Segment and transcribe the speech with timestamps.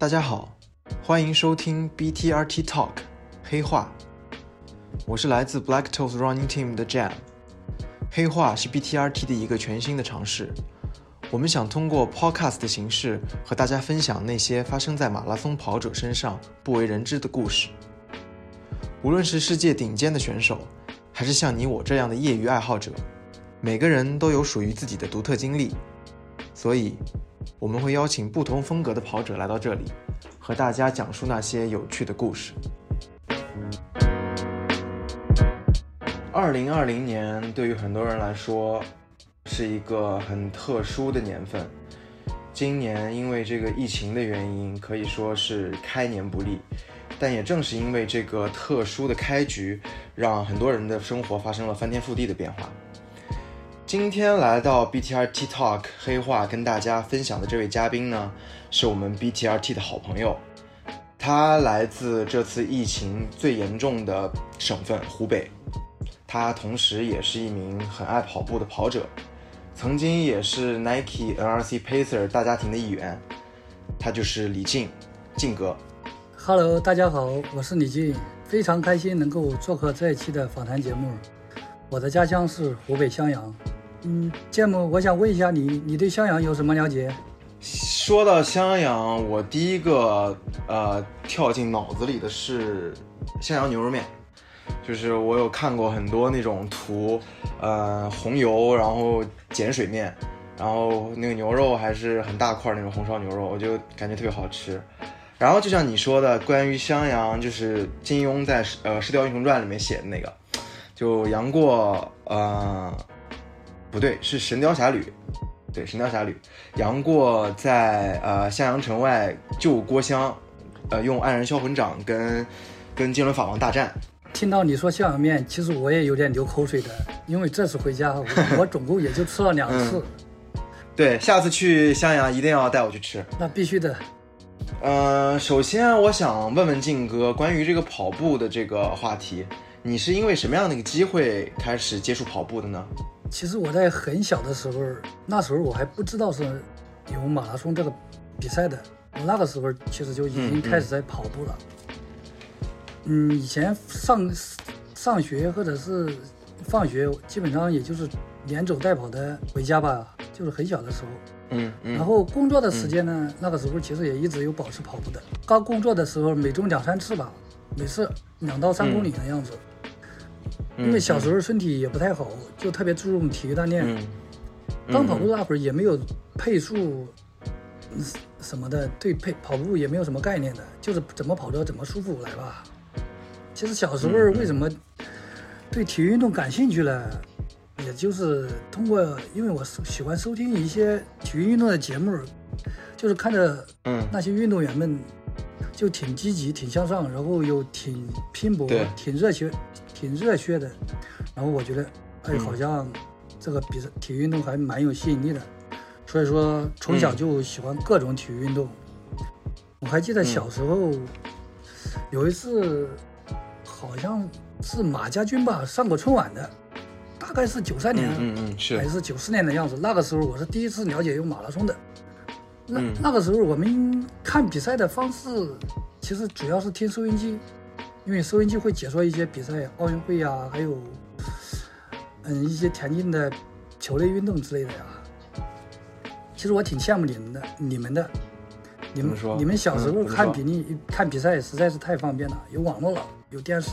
[0.00, 0.56] 大家好，
[1.02, 2.88] 欢迎收听 BTRT Talk
[3.44, 3.92] 黑话。
[5.06, 7.10] 我是来自 Black Toes Running Team 的 Jam。
[8.10, 10.54] 黑话是 BTRT 的一个全新的尝试。
[11.30, 17.68] 我们想通过 Podcast 的形式和大家分享那些发生在马拉松跑者身上不为人知的故事。
[19.02, 20.66] 无论是世界顶尖的选手，
[21.12, 22.90] 还是像你我这样的业余爱好者，
[23.60, 25.74] 每个人都有属于自己的独特经历。
[26.54, 26.94] 所以，
[27.58, 29.84] 我们会邀请不同风格的跑者来到这里，
[30.38, 32.52] 和大家讲述那些有趣的故事。
[36.32, 38.82] 二零二零年对于很多人来说
[39.46, 41.68] 是一个很特殊的年份。
[42.52, 46.58] 今年因为这个疫情的原因，可以说是开年不利。
[47.18, 49.78] 但也正是因为这个特殊的开局，
[50.14, 52.70] 让很多人的生活发生了翻天覆地的变化。
[53.90, 58.30] 今天来到 BTRT Talk 黑话跟大家分享的这位嘉宾呢，
[58.70, 60.36] 是我们 BTRT 的好朋友，
[61.18, 65.50] 他来自这次疫情最严重的省份湖北。
[66.24, 69.04] 他同时也是一名很爱跑步的跑者，
[69.74, 73.20] 曾经也是 Nike NRC Pacer 大家庭的一员。
[73.98, 74.88] 他就是李静，
[75.36, 75.76] 静哥。
[76.36, 81.10] Hello，大家好，我是李静，非常开心能够做客这一期的访谈节目。
[81.88, 83.52] 我的家乡是湖北襄阳。
[84.02, 87.14] 嗯，节目我想问一下你，你对襄阳有什么了解？
[87.60, 92.94] 说到襄阳，我第一个呃跳进脑子里的是
[93.40, 94.04] 襄阳牛肉面。
[94.86, 97.20] 就是我有看过很多那种图，
[97.60, 100.14] 呃，红油，然后碱水面，
[100.56, 104.80] 然后那个牛肉还是很大块那种红烧牛肉，我就感觉特别好吃。
[105.38, 110.32] 然后就像你说的，关于襄阳，就是金庸在呃《射雕英雄传》里面写的那个，
[110.94, 112.92] 就杨过，呃，
[113.90, 115.00] 不对，是《神雕侠侣》，
[115.72, 116.32] 对，《神雕侠侣》，
[116.78, 120.34] 杨过在呃襄阳城外救郭襄，
[120.90, 122.46] 呃，用黯然销魂掌跟
[122.94, 123.92] 跟金轮法王大战。
[124.32, 126.88] 听到你说襄阳面，其实我也有点流口水的，
[127.26, 128.14] 因为这次回家，
[128.56, 130.02] 我总共也就吃了两次。
[130.94, 133.24] 对，下次去襄阳一定要带我去吃。
[133.38, 133.96] 那必须的。
[134.80, 139.44] 呃，首先我想问问静哥，关于这个跑步的这个话题，
[139.82, 142.84] 你是因为什么样的一个机会开始接触跑步的呢？
[143.30, 144.78] 其实我在很小的时候，
[145.24, 146.60] 那时候我还不知道是
[147.14, 147.90] 有马拉松这个
[148.38, 148.78] 比赛的，
[149.14, 151.58] 我那个时候其实就已经开始在跑步了。
[153.04, 154.30] 嗯，以前上
[154.94, 156.14] 上学或者是
[156.62, 158.06] 放学，基本上也就是
[158.46, 161.08] 连走带跑的回家吧，就是很小的时候。
[161.52, 161.94] 嗯嗯。
[161.94, 165.22] 然后工作的时间呢，那个时候其实也一直有保持跑步的。
[165.46, 167.32] 刚工作的时候，每周两三次吧，
[167.80, 168.08] 每次
[168.40, 169.52] 两到三公里的样子。
[170.76, 173.84] 因为小时候身体也不太好，就特别注重体育锻炼。
[173.86, 174.06] 嗯。
[174.92, 175.98] 刚跑步那会儿也没有
[176.34, 177.06] 配速
[178.40, 182.62] 什么的，对配跑步也没有什么概念的，就是怎么跑着怎么舒服来吧。
[183.54, 184.68] 其实小时候为什么
[185.70, 187.08] 对体育运动感兴趣了，
[187.84, 192.18] 也就是通过，因为我喜欢收听一些体育运动的节目，
[192.96, 193.64] 就是看着
[194.10, 194.98] 那些运动员们
[195.80, 199.50] 就挺积极、挺向上，然后又挺拼搏、挺热血、
[199.94, 200.70] 挺热血的，
[201.34, 201.86] 然后我觉得，
[202.24, 202.86] 哎，好像
[203.38, 205.40] 这个比赛体育运动还蛮有吸引力的，
[206.06, 208.68] 所以说从小就喜欢各种体育运动。
[209.78, 210.90] 我还记得小时候
[212.10, 212.86] 有一次。
[213.64, 214.28] 好像
[214.62, 216.50] 是马家军吧上过春晚的，
[217.18, 219.74] 大概是九三年，嗯嗯是还是九四年的样子。
[219.80, 221.74] 那个时候我是第一次了解有马拉松的。
[222.70, 225.28] 那那个时候我们看比赛的方式，
[226.00, 227.38] 其实主要是听收音机，
[228.04, 230.78] 因为收音机会解说一些比赛，奥运会呀，还有
[232.24, 233.30] 嗯一些田径的
[233.78, 234.86] 球类运动之类的呀。
[236.36, 238.10] 其实我挺羡慕你们的，你们的，
[238.94, 239.36] 你们说？
[239.36, 243.02] 你们小时候看比例看比赛实在是太方便了，有网络了。
[243.30, 243.70] 有电视，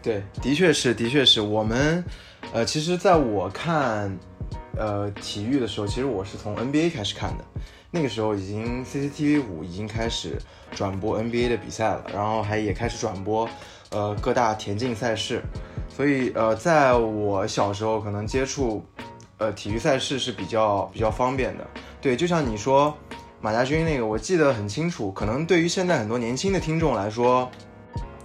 [0.00, 1.40] 对，的确是，的确是。
[1.40, 2.04] 我们，
[2.52, 4.16] 呃，其实在我看，
[4.76, 7.44] 呃，体育的时候，其实我是从 NBA 开始看的，
[7.90, 10.38] 那个时候已经 CCTV 五已经开始
[10.70, 13.48] 转播 NBA 的比赛了，然后还也开始转播，
[13.90, 15.42] 呃，各大田径赛事，
[15.88, 18.84] 所以，呃，在我小时候可能接触，
[19.38, 21.66] 呃，体育赛事是比较比较方便的，
[22.00, 22.94] 对，就像你说。
[23.38, 27.48] 马家军那个我记得很清楚，可能对于现在很多年轻的听众来说，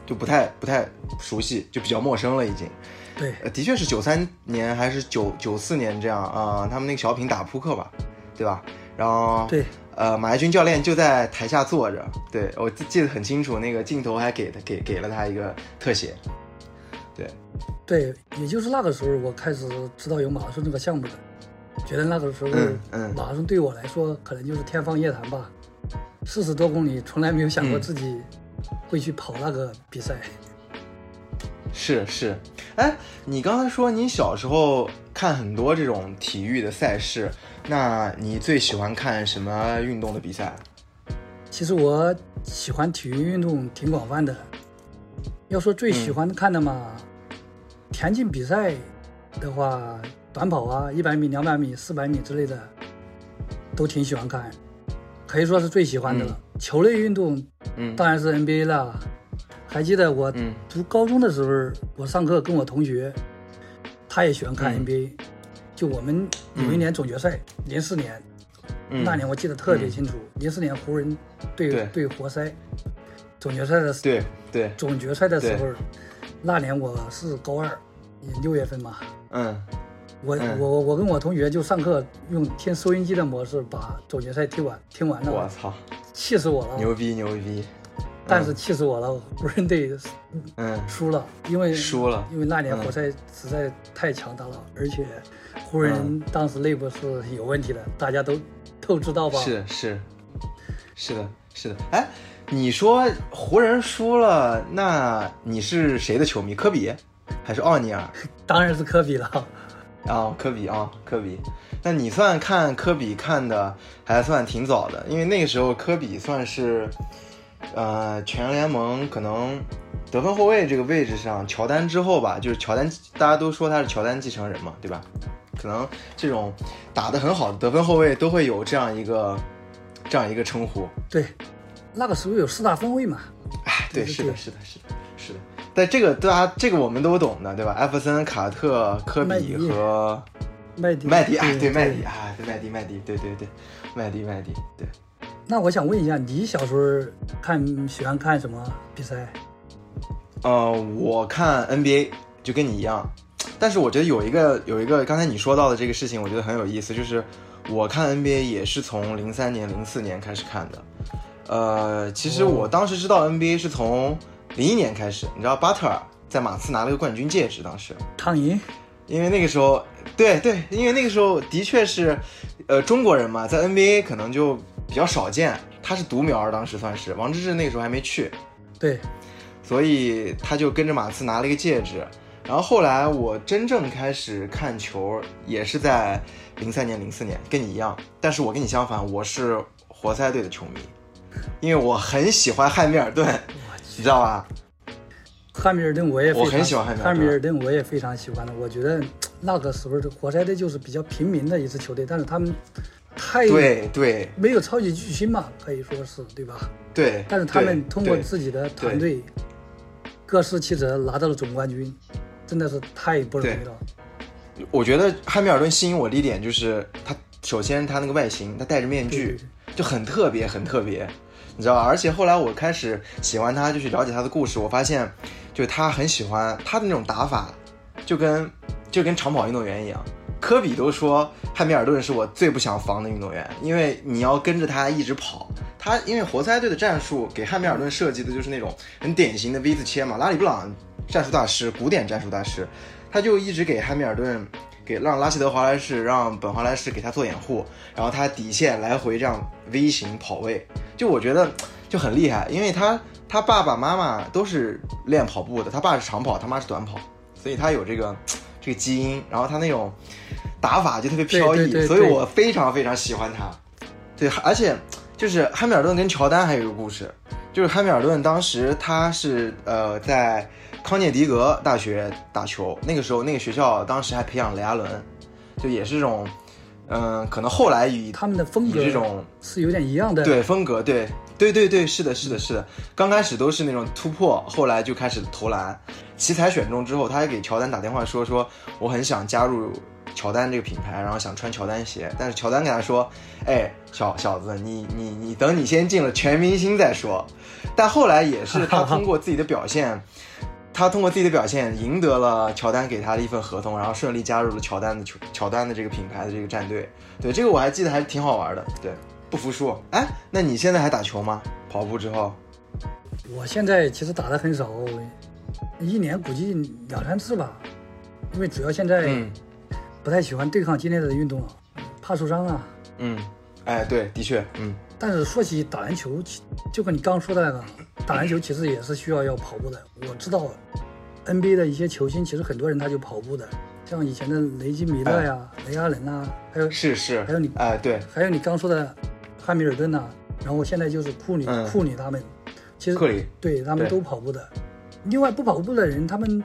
[0.06, 0.88] 就不太不太
[1.20, 2.68] 熟悉，就比较陌生了已经。
[3.18, 7.92] 对，的确是九三年还是九九四年这样啊，他们那个小品打扑克吧，
[8.36, 8.64] 对吧？
[8.98, 9.66] 然后对，
[9.96, 16.16] 呃，马爱军教练就在台下坐着，对我记得很清楚，那个镜头还给他给给了他一个特写。
[17.16, 17.28] 对，
[17.86, 19.68] 对，也就是那个时候我开始
[19.98, 21.10] 知道有马拉松这个项目的。
[21.86, 22.52] 觉得那个时候，
[23.16, 25.50] 马拉松对我来说可能就是天方夜谭吧。
[26.26, 28.20] 四十多公里，从来没有想过嗯自己
[28.88, 30.16] 会去跑那个比赛。
[31.74, 32.38] 是是，
[32.76, 32.96] 哎，
[33.26, 37.32] 你刚才说你小时候看很多这种体育的赛事，
[37.68, 40.54] 那你最喜欢看什么运动的比赛？
[41.50, 42.14] 其实我
[42.44, 44.36] 喜欢体育运动挺广泛的，
[45.48, 46.88] 要说最喜欢看的嘛，
[47.92, 48.74] 田径比赛
[49.40, 50.00] 的话，
[50.32, 52.60] 短跑啊，一百米、两百米、四百米之类的，
[53.76, 54.52] 都挺喜欢看，
[55.26, 56.38] 可以说是最喜欢的了。
[56.60, 57.44] 球类运动
[57.76, 59.00] 嗯当然是 NBA 了。
[59.72, 60.54] 还记得我嗯。
[60.70, 63.12] 读高中的时候，我上课跟我同学，
[64.10, 64.86] 他也喜欢看嗯。
[64.86, 65.12] NBA，、
[65.74, 68.22] 就我们有一年总决赛，零四年，
[68.90, 71.18] 嗯，那年我记得特别清楚，零四年湖人
[71.56, 71.86] 对对。
[71.94, 72.54] 对活塞。
[73.40, 74.22] 总决赛的对
[74.52, 75.68] 对，总决赛的时候，
[76.44, 77.68] 那年我是高二，
[78.22, 78.98] 也六月份嘛，
[79.32, 79.56] 嗯。
[80.26, 80.60] 我、嗯。
[80.60, 85.74] 我我跟我同学就上课用听收音机的模式把总决赛听完听完了，我操，
[86.12, 87.64] 气死我了，牛逼牛逼，
[88.32, 89.92] 但是气死我了，湖人队
[90.56, 95.06] 嗯输了，因为输了因为那年嗯活塞实在太强大了，而且
[95.66, 98.40] 湖人当时内部是有问题的，大家都
[98.80, 99.38] 都知道吧？
[99.40, 100.00] 是是
[100.96, 102.08] 是的是的，哎，
[102.50, 106.56] 你说湖人输了，那你是谁的球迷？
[106.56, 106.94] 科比
[107.44, 108.02] 还是奥尼尔？
[108.48, 109.48] 当然是科比了。
[110.08, 111.38] 啊、科比啊、科比，
[111.84, 113.72] 那你算看科比看的
[114.04, 116.90] 还算挺早的，因为那个时候科比算是，
[117.76, 119.60] 呃，全联盟可能
[120.12, 125.02] 得分后卫这个位置上，乔丹之后吧，就是乔丹，大家都说他是乔丹继承人嘛，对吧？
[125.62, 125.88] 可能
[126.18, 126.52] 这种
[126.94, 129.38] 打得很好的得分后卫都会有这样一个
[130.10, 130.88] 这样一个称呼。
[131.10, 131.26] 对，
[131.94, 133.20] 那个时候有四大分位嘛，
[133.66, 134.86] 哎，对，是的，是的，是的，
[135.18, 135.40] 是的。
[135.74, 137.74] 但这个大家这个我们都懂的，对吧？
[137.74, 140.24] 艾弗森、卡特、科比和
[140.78, 141.08] 麦迪。
[141.08, 143.48] 麦迪，啊，对麦迪，啊，对麦迪，麦迪，对对对，
[143.94, 144.88] 麦迪，麦迪，对。
[145.52, 148.64] 那我想问一下，你小时候看喜欢看什么
[148.96, 149.28] 比赛？
[150.44, 152.08] 呃，我看 NBA
[152.42, 153.06] 就跟你一样，
[153.60, 157.22] 但是我觉得有一个有一个刚才你说到的这个事情，我觉得很有意思，就是
[157.70, 160.82] 我看 NBA 也是从零三年、零四年开始看的。
[161.50, 164.18] 呃，其实我当时知道 NBA 是从
[164.56, 167.94] 零一年开始，你知道巴特尔在马刺拿了个冠军戒指，当时。
[168.16, 168.58] 汤银，
[169.06, 169.84] 因为那个时候，
[170.16, 172.18] 对对，因为那个时候的确是，
[172.68, 174.58] 呃，中国人嘛，在 NBA 可能就
[174.92, 175.58] 比较少见。
[175.82, 178.30] 他是独苗儿，当时算是王治郅那个时候还没去，
[178.78, 179.00] 对，
[179.64, 182.06] 所以他就跟着马刺拿了一个戒指。
[182.44, 186.22] 然后后来我真正开始看球，也是在
[186.58, 187.98] 零三年、零四年，跟你一样。
[188.20, 189.58] 但是我跟你相反，我是
[189.88, 190.82] 活塞队的球迷，
[191.62, 193.28] 因为我很喜欢汉密尔顿，
[193.98, 194.46] 你知道吧？
[195.54, 198.54] 汉密尔顿我也我很喜欢汉密尔顿汉密尔顿我也非常喜欢的。
[198.54, 199.02] 我觉得
[199.40, 202.54] 那个时候的活塞队就是比较平民的一支球队，但是他们
[203.16, 206.70] 太对对没有超级巨星嘛，可以说是对吧？
[206.94, 207.26] 对。
[207.28, 209.22] 但是他们通过自己的团队
[210.26, 211.94] 各司其职拿到了总冠军，
[212.48, 213.78] 真的是太不容易了。
[214.70, 219.40] 我觉得汉密尔顿吸引我的一点就是他，首先他那个外形，他戴着面具
[219.76, 221.08] 就很特别，很特别，
[221.58, 221.82] 你知道吧？
[221.82, 225.12] 而且后来我开始喜欢他，就去了解他的故事，我发现，
[225.54, 227.54] 就是他很喜欢他的那种打法，
[228.06, 228.50] 就跟
[228.92, 230.04] 就跟长跑运动员一样。
[230.42, 235.48] 科比都说汉密尔顿是我最不想防的运动员，因为你要跟着他一直跑。
[235.78, 240.70] 他因为活塞队的战术给汉密尔顿设计的就是那种很典型的 V 字切嘛，拉里布朗
[241.08, 242.68] 战术大师，古典战术大师，
[243.12, 244.46] 他就一直给汉密尔顿，
[244.86, 251.52] 给让拉希德华莱士，让本华莱士给他做掩护，然后他底线来回这样 V 型跑位，就我觉得
[251.90, 257.00] 就很厉害，因为他他爸爸妈妈都是练跑步的，他爸是长跑，他妈是短跑，
[257.34, 258.16] 所以他有这个
[258.62, 259.92] 这个基因，然后他那种
[260.62, 263.52] 打法就特别飘逸，所以我非常非常喜欢他。
[264.16, 264.78] 对，而且
[265.18, 267.12] 就是汉密尔顿跟乔丹还有一个故事，
[267.52, 270.48] 就是汉密尔顿当时他是呃在
[270.84, 274.88] 康涅狄格大学打球，那个时候那个学校当时还培养雷阿伦，
[275.62, 276.28] 就也是这种，
[276.88, 280.24] 嗯、可能后来与他们的风以格这种是有点一样的。
[280.24, 281.08] 对风格，对
[281.42, 282.64] 对对对，是的，是的，是的。
[282.94, 285.76] 刚开始都是那种突破，后来就开始投篮。
[286.16, 289.74] 奇才选中之后，他还给乔丹打电话说说我很想加入
[290.14, 292.14] 乔丹这个品牌，然后想穿乔丹鞋。
[292.20, 293.10] 但是乔丹给他说，
[293.48, 297.26] 哎，小小子，你你你等你先进了全明星再说。
[297.76, 300.00] 但后来也是他通过自己的表现。
[300.74, 306.88] 他通过自己的表现赢得了乔丹给他的一份合同，然后顺利加入了乔丹的球乔丹的这个品牌的这个战队。
[307.20, 308.66] 对，这个我还记得还是挺好玩的。
[308.82, 308.94] 对，
[309.32, 309.76] 不服输。
[309.92, 311.42] 哎，那你现在还打球吗？
[311.70, 312.34] 跑步之后？
[313.34, 314.70] 我现在其实打的很少，
[315.80, 316.54] 一年估计
[316.90, 317.58] 两三次吧，
[318.34, 319.32] 因为主要现在嗯
[320.04, 321.48] 不太喜欢对抗激烈的运动了，
[322.02, 322.68] 怕受伤啊。
[322.98, 323.18] 嗯，
[323.66, 326.42] 哎，对，的确，嗯，但是说起打篮球，其
[326.74, 327.64] 就跟你刚说的那个，
[328.06, 329.82] 打篮球其实也是需要要跑步的。
[330.10, 330.48] 我知道
[331.26, 333.48] NBA 的一些球星，其实很多人他就跑步的，
[333.86, 338.94] 像以前的雷吉米勒呀、雷阿伦呐，还有是是，还有你哎对，还有你刚说的
[339.42, 340.08] 汉密尔顿呐、
[340.46, 342.22] 然后现在就是库里、嗯库里他们，
[342.78, 344.48] 其实库里对他们都跑步的。
[345.06, 346.44] 另外不跑步的人，他们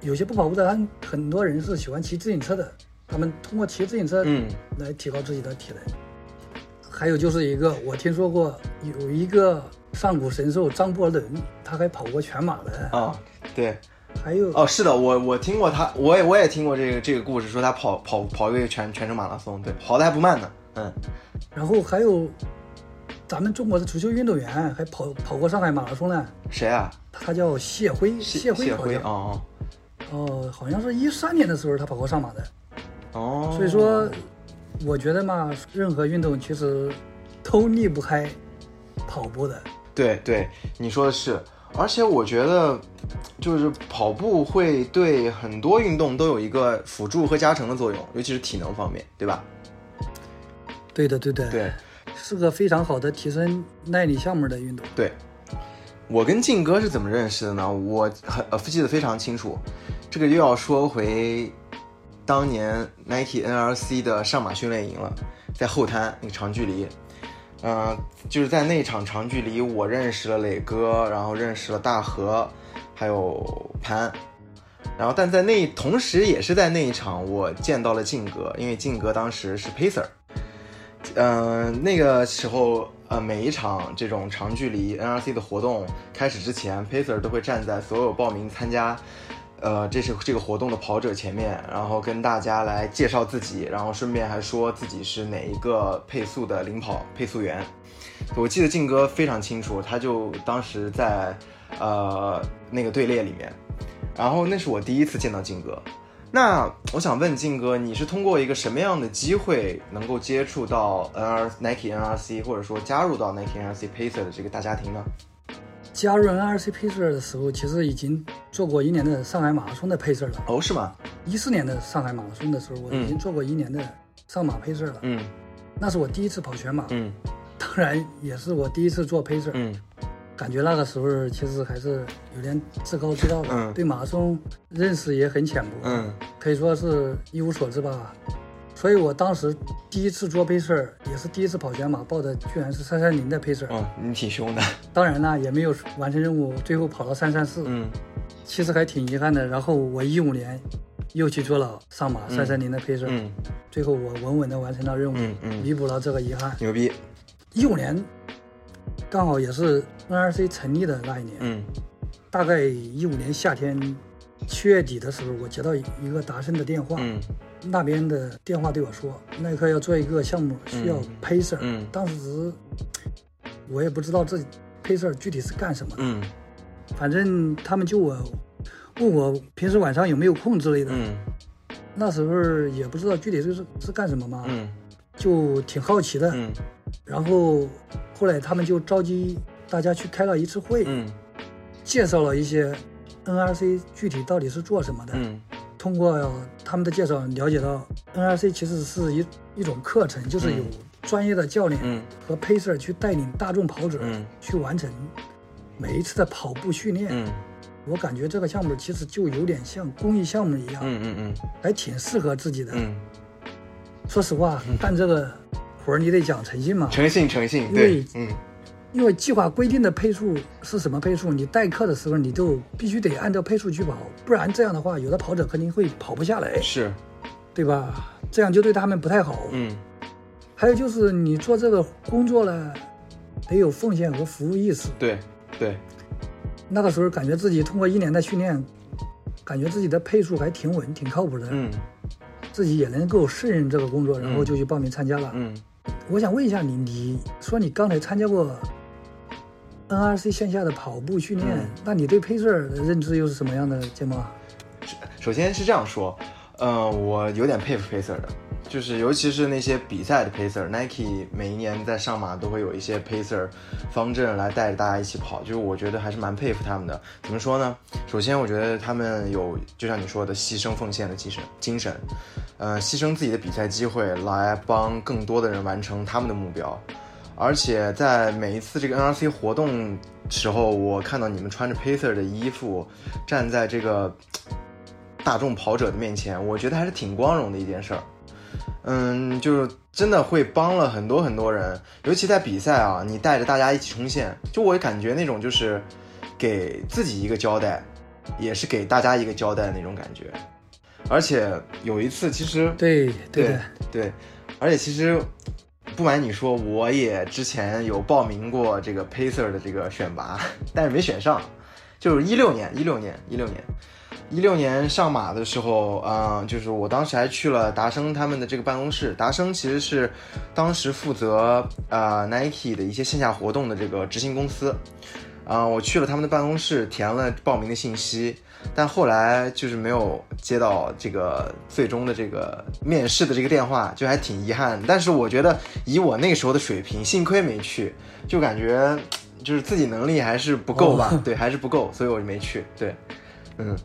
[0.00, 2.72] 有些不跑步的，他很多人是喜欢骑自行车的，
[3.08, 4.46] 他们通过骑自行车嗯
[4.78, 5.82] 来提高自己的体能。
[6.88, 8.58] 还有就是一个，我听说过
[9.00, 9.62] 有一个
[9.92, 11.24] 上古神兽张伯伦，
[11.62, 12.88] 他还跑过全马的。
[12.96, 13.18] 啊
[13.54, 13.76] 对
[14.24, 20.92] 还有哦是的，我我听过他，我也我也听过这个这个故事，说他跑跑跑一个全全程马拉松，对，跑的还不慢呢，嗯
[21.54, 22.28] 然后还有
[23.26, 26.90] 咱们中国的足球运动员还跑跑过上海马拉松呢，谁啊？
[27.12, 29.42] 他叫谢辉，谢辉好像谢辉哦
[30.12, 32.44] 哦，好像是一三年的时候他跑过上马的。
[33.12, 34.08] 哦，所以说，
[34.84, 36.92] 我觉得嘛，任何运动其实
[37.42, 38.28] 都离不开
[39.08, 39.60] 跑步的。
[39.94, 41.40] 对对，你说的是，
[41.74, 42.78] 而且我觉得，
[43.40, 49.42] 就是跑步会对很多运动都有一个辅助和加成的作用，尤其是体能方面，对吧？
[50.96, 51.70] 对的，对的，对
[52.16, 54.86] 是个非常好的提升耐力项目的运动。
[54.96, 55.12] 对，
[56.08, 57.70] 我跟靖哥是怎么认识的呢？
[57.70, 59.58] 我很呃记得非常清楚，
[60.10, 61.52] 这个又要说回
[62.24, 65.12] 当年 Nike NRC 的上马训练营了，
[65.54, 66.88] 在后滩那个长距离。
[67.62, 67.96] 嗯、
[68.28, 72.48] 就是在那场长距离，我认识了磊哥，然后认识了大河，
[72.94, 74.12] 还有潘，
[74.96, 80.04] 然后但在那同时也是在那一场，我见到了靖哥，因为靖哥当时是 pacer，
[81.18, 88.96] 嗯、那个时候呃每一场这种长距离 NRC 的活动开始之前，pacer 都会站在所有报名参加。
[89.62, 97.64] 呃，这是这个活动的跑者前面，然后跟大家来介绍自己，然后顺便还说自己是哪一个配速的领跑配速员。
[98.36, 101.34] 我记得靖哥非常清楚，他就当时在
[101.80, 103.50] 呃那个队列里面，
[104.14, 105.82] 然后那是我第一次见到靖哥。
[106.36, 115.02] 那我想问靖哥，你是通过一个什么样的机会能够接触到 NR Nike NRC，或者说加入到 Nike NRC Pacer 的这个大家庭呢？
[115.94, 120.44] 加入 NRC Pacer 的时候，其实已经做过一年的上海马拉松的 Pacer 了。
[120.46, 120.92] 哦，是吗？
[121.24, 123.80] 一四年的上海马拉松的时候，我已经做过一年的
[124.28, 124.98] 上马 Pacer 了。
[125.00, 125.18] 嗯
[125.80, 127.10] 那是我第一次跑全马，嗯
[127.58, 129.52] 当然也是我第一次做 Pacer。
[129.54, 129.74] 嗯
[130.36, 132.04] 感觉那个时候其实还是
[132.36, 134.38] 有点自高自大的，嗯对马拉松
[134.68, 138.12] 认识也很浅薄，嗯可以说是一无所知吧。
[138.74, 139.56] 所以我当时
[139.88, 143.66] 第一次做 pacer，也是第一次跑全马，报的居然是三三零的 pacer。
[143.68, 144.62] 哦，你挺凶的。
[144.92, 147.88] 当然呢，也没有完成任务，最后跑到三三四，嗯
[148.44, 149.46] 其实还挺遗憾的。
[149.46, 150.60] 然后我一五年
[151.14, 153.30] 又去做了上马三三零的 pacer，、嗯
[153.70, 156.54] 最后我稳稳的完成了任务，嗯嗯弥补了这个遗憾。
[156.60, 156.92] 牛逼。
[157.54, 157.96] 一五年
[159.08, 161.62] 刚好也是 NRC 成立的那一年，嗯。
[162.30, 163.78] 大概一五年夏天
[164.46, 167.18] 七月底的时候，我接到一个达胜的电话，嗯。
[167.64, 171.06] 那边的电话对我说，耐克要做一个项目，需要嗯。
[171.22, 171.58] pacer。
[171.60, 171.86] 嗯。
[171.90, 172.52] 当时
[173.68, 174.38] 我也不知道这
[174.84, 176.22] pacer 具体是干什么的，嗯。
[176.96, 178.16] 反正他们就我
[179.00, 180.90] 问我平时晚上有没有空之类的。
[180.92, 181.14] 嗯。
[181.94, 184.68] 那时候也不知道具体是是干什么嘛，嗯。
[185.16, 186.30] 就挺好奇的。
[186.34, 186.50] 嗯
[187.04, 187.68] 然后
[188.18, 189.38] 后来他们就召集
[189.68, 191.06] 大家去开了一次会，嗯
[191.84, 192.74] 介绍了一些
[193.24, 195.12] NRC 具体到底是做什么的。
[195.16, 195.40] 嗯
[195.78, 196.32] 通过
[196.64, 199.24] 他们的介绍了解到，NRC 其实是一
[199.56, 200.64] 一种课程，就是有
[201.02, 204.90] 专业的教练嗯和 pacer 去带领大众跑者嗯去完成
[205.78, 207.08] 每一次的跑步训练。
[207.12, 207.28] 嗯
[207.88, 212.72] 我感觉这个项目其实就有点像公益项目一样，嗯嗯嗯还挺适合自己的。
[212.74, 212.92] 嗯，
[214.08, 215.30] 说实话，干这个
[215.86, 218.28] 活儿你得讲诚信嘛，诚信诚信，因对为，嗯。
[218.92, 226.90] 因为计划规定的配速是什么配速，你代课的时候你就必须得按照配速去跑，不然这样的话，有的跑者肯定会跑不下来，是，
[227.52, 228.08] 对吧？
[228.30, 229.48] 这样就对他们不太好。
[229.52, 229.70] 嗯。
[230.54, 232.72] 还有就是你做这个工作呢，
[233.48, 234.88] 得有奉献和服务意识。
[234.98, 235.18] 对
[235.58, 235.76] 对，
[236.68, 238.64] 那个时候感觉自己通过一年的训练，
[239.44, 241.70] 感觉自己的配速还挺稳、挺靠谱的，嗯。
[242.50, 245.30] 自己也能够胜任这个工作，然后就去报名参加了。
[245.34, 245.54] 嗯
[246.08, 248.48] 我想问一下你，你说你刚才参加过
[249.88, 254.32] NRC 线下的跑步训练，嗯那你对 pacer 的认知又是什么样的，节目啊？
[255.20, 256.16] 首先是这样说，
[256.58, 258.28] 呃，我有点佩服 Pacer 的，
[258.68, 263.48] 就是尤其是那些比赛的 Pacer，Nike 每一年在上马都会有一些 Pacer
[263.90, 267.00] 方阵来带着大家一起跑，就是我觉得还是蛮佩服他们的。
[267.22, 267.76] 怎么说呢？
[268.06, 271.94] 首先我觉得他们有就像你说的牺牲奉献的精神，精神，
[272.58, 276.78] 呃，牺牲自己的比赛机会来帮更多的人完成他们的目标。
[277.36, 279.96] 而且在每一次这个 NRC 活动
[280.28, 282.86] 时候，我看到你们穿着 Pacer 的衣服，
[283.26, 284.14] 站在这个
[285.22, 288.02] 大众跑者的面前，我觉得还是挺光荣的一件事儿。
[288.88, 295.82] 嗯，就是真的会帮了很多很多人，尤其在比赛啊，你带着大家一起冲线，就我感觉那种就是
[296.38, 297.82] 给自己一个交代，
[298.38, 300.32] 也是给大家一个交代的那种感觉。
[301.08, 301.52] 而且
[301.82, 304.12] 有一次，其实对对的，对，
[304.60, 305.20] 而且其实
[305.96, 310.38] 不瞒你说，我也之前有报名过这个 Pacer 的这个选拔，
[310.72, 311.42] 但是没选上，
[311.98, 313.56] 就是一六年，一六年，一六年。
[314.30, 319.14] 一六年上马的时候，啊、就是我当时还去了达生他们的这个办公室。
[319.16, 320.10] 达生其实是
[320.54, 324.74] 当时负责啊、Nike 的一些线下活动的这个执行公司。
[325.44, 328.34] 啊、我去了他们的办公室，填了报名的信息，
[328.74, 334.82] 但后来就是没有接到这个最终的这个面试的这个电话，就还挺遗憾。
[334.88, 337.94] 但是我觉得以我那个时候的水平，幸亏没去，
[338.26, 338.98] 就感觉
[339.44, 342.64] 就是自己能力还是不够吧，哦对，还是不够，所以我就没去。
[342.76, 342.92] 对，
[343.58, 343.76] 嗯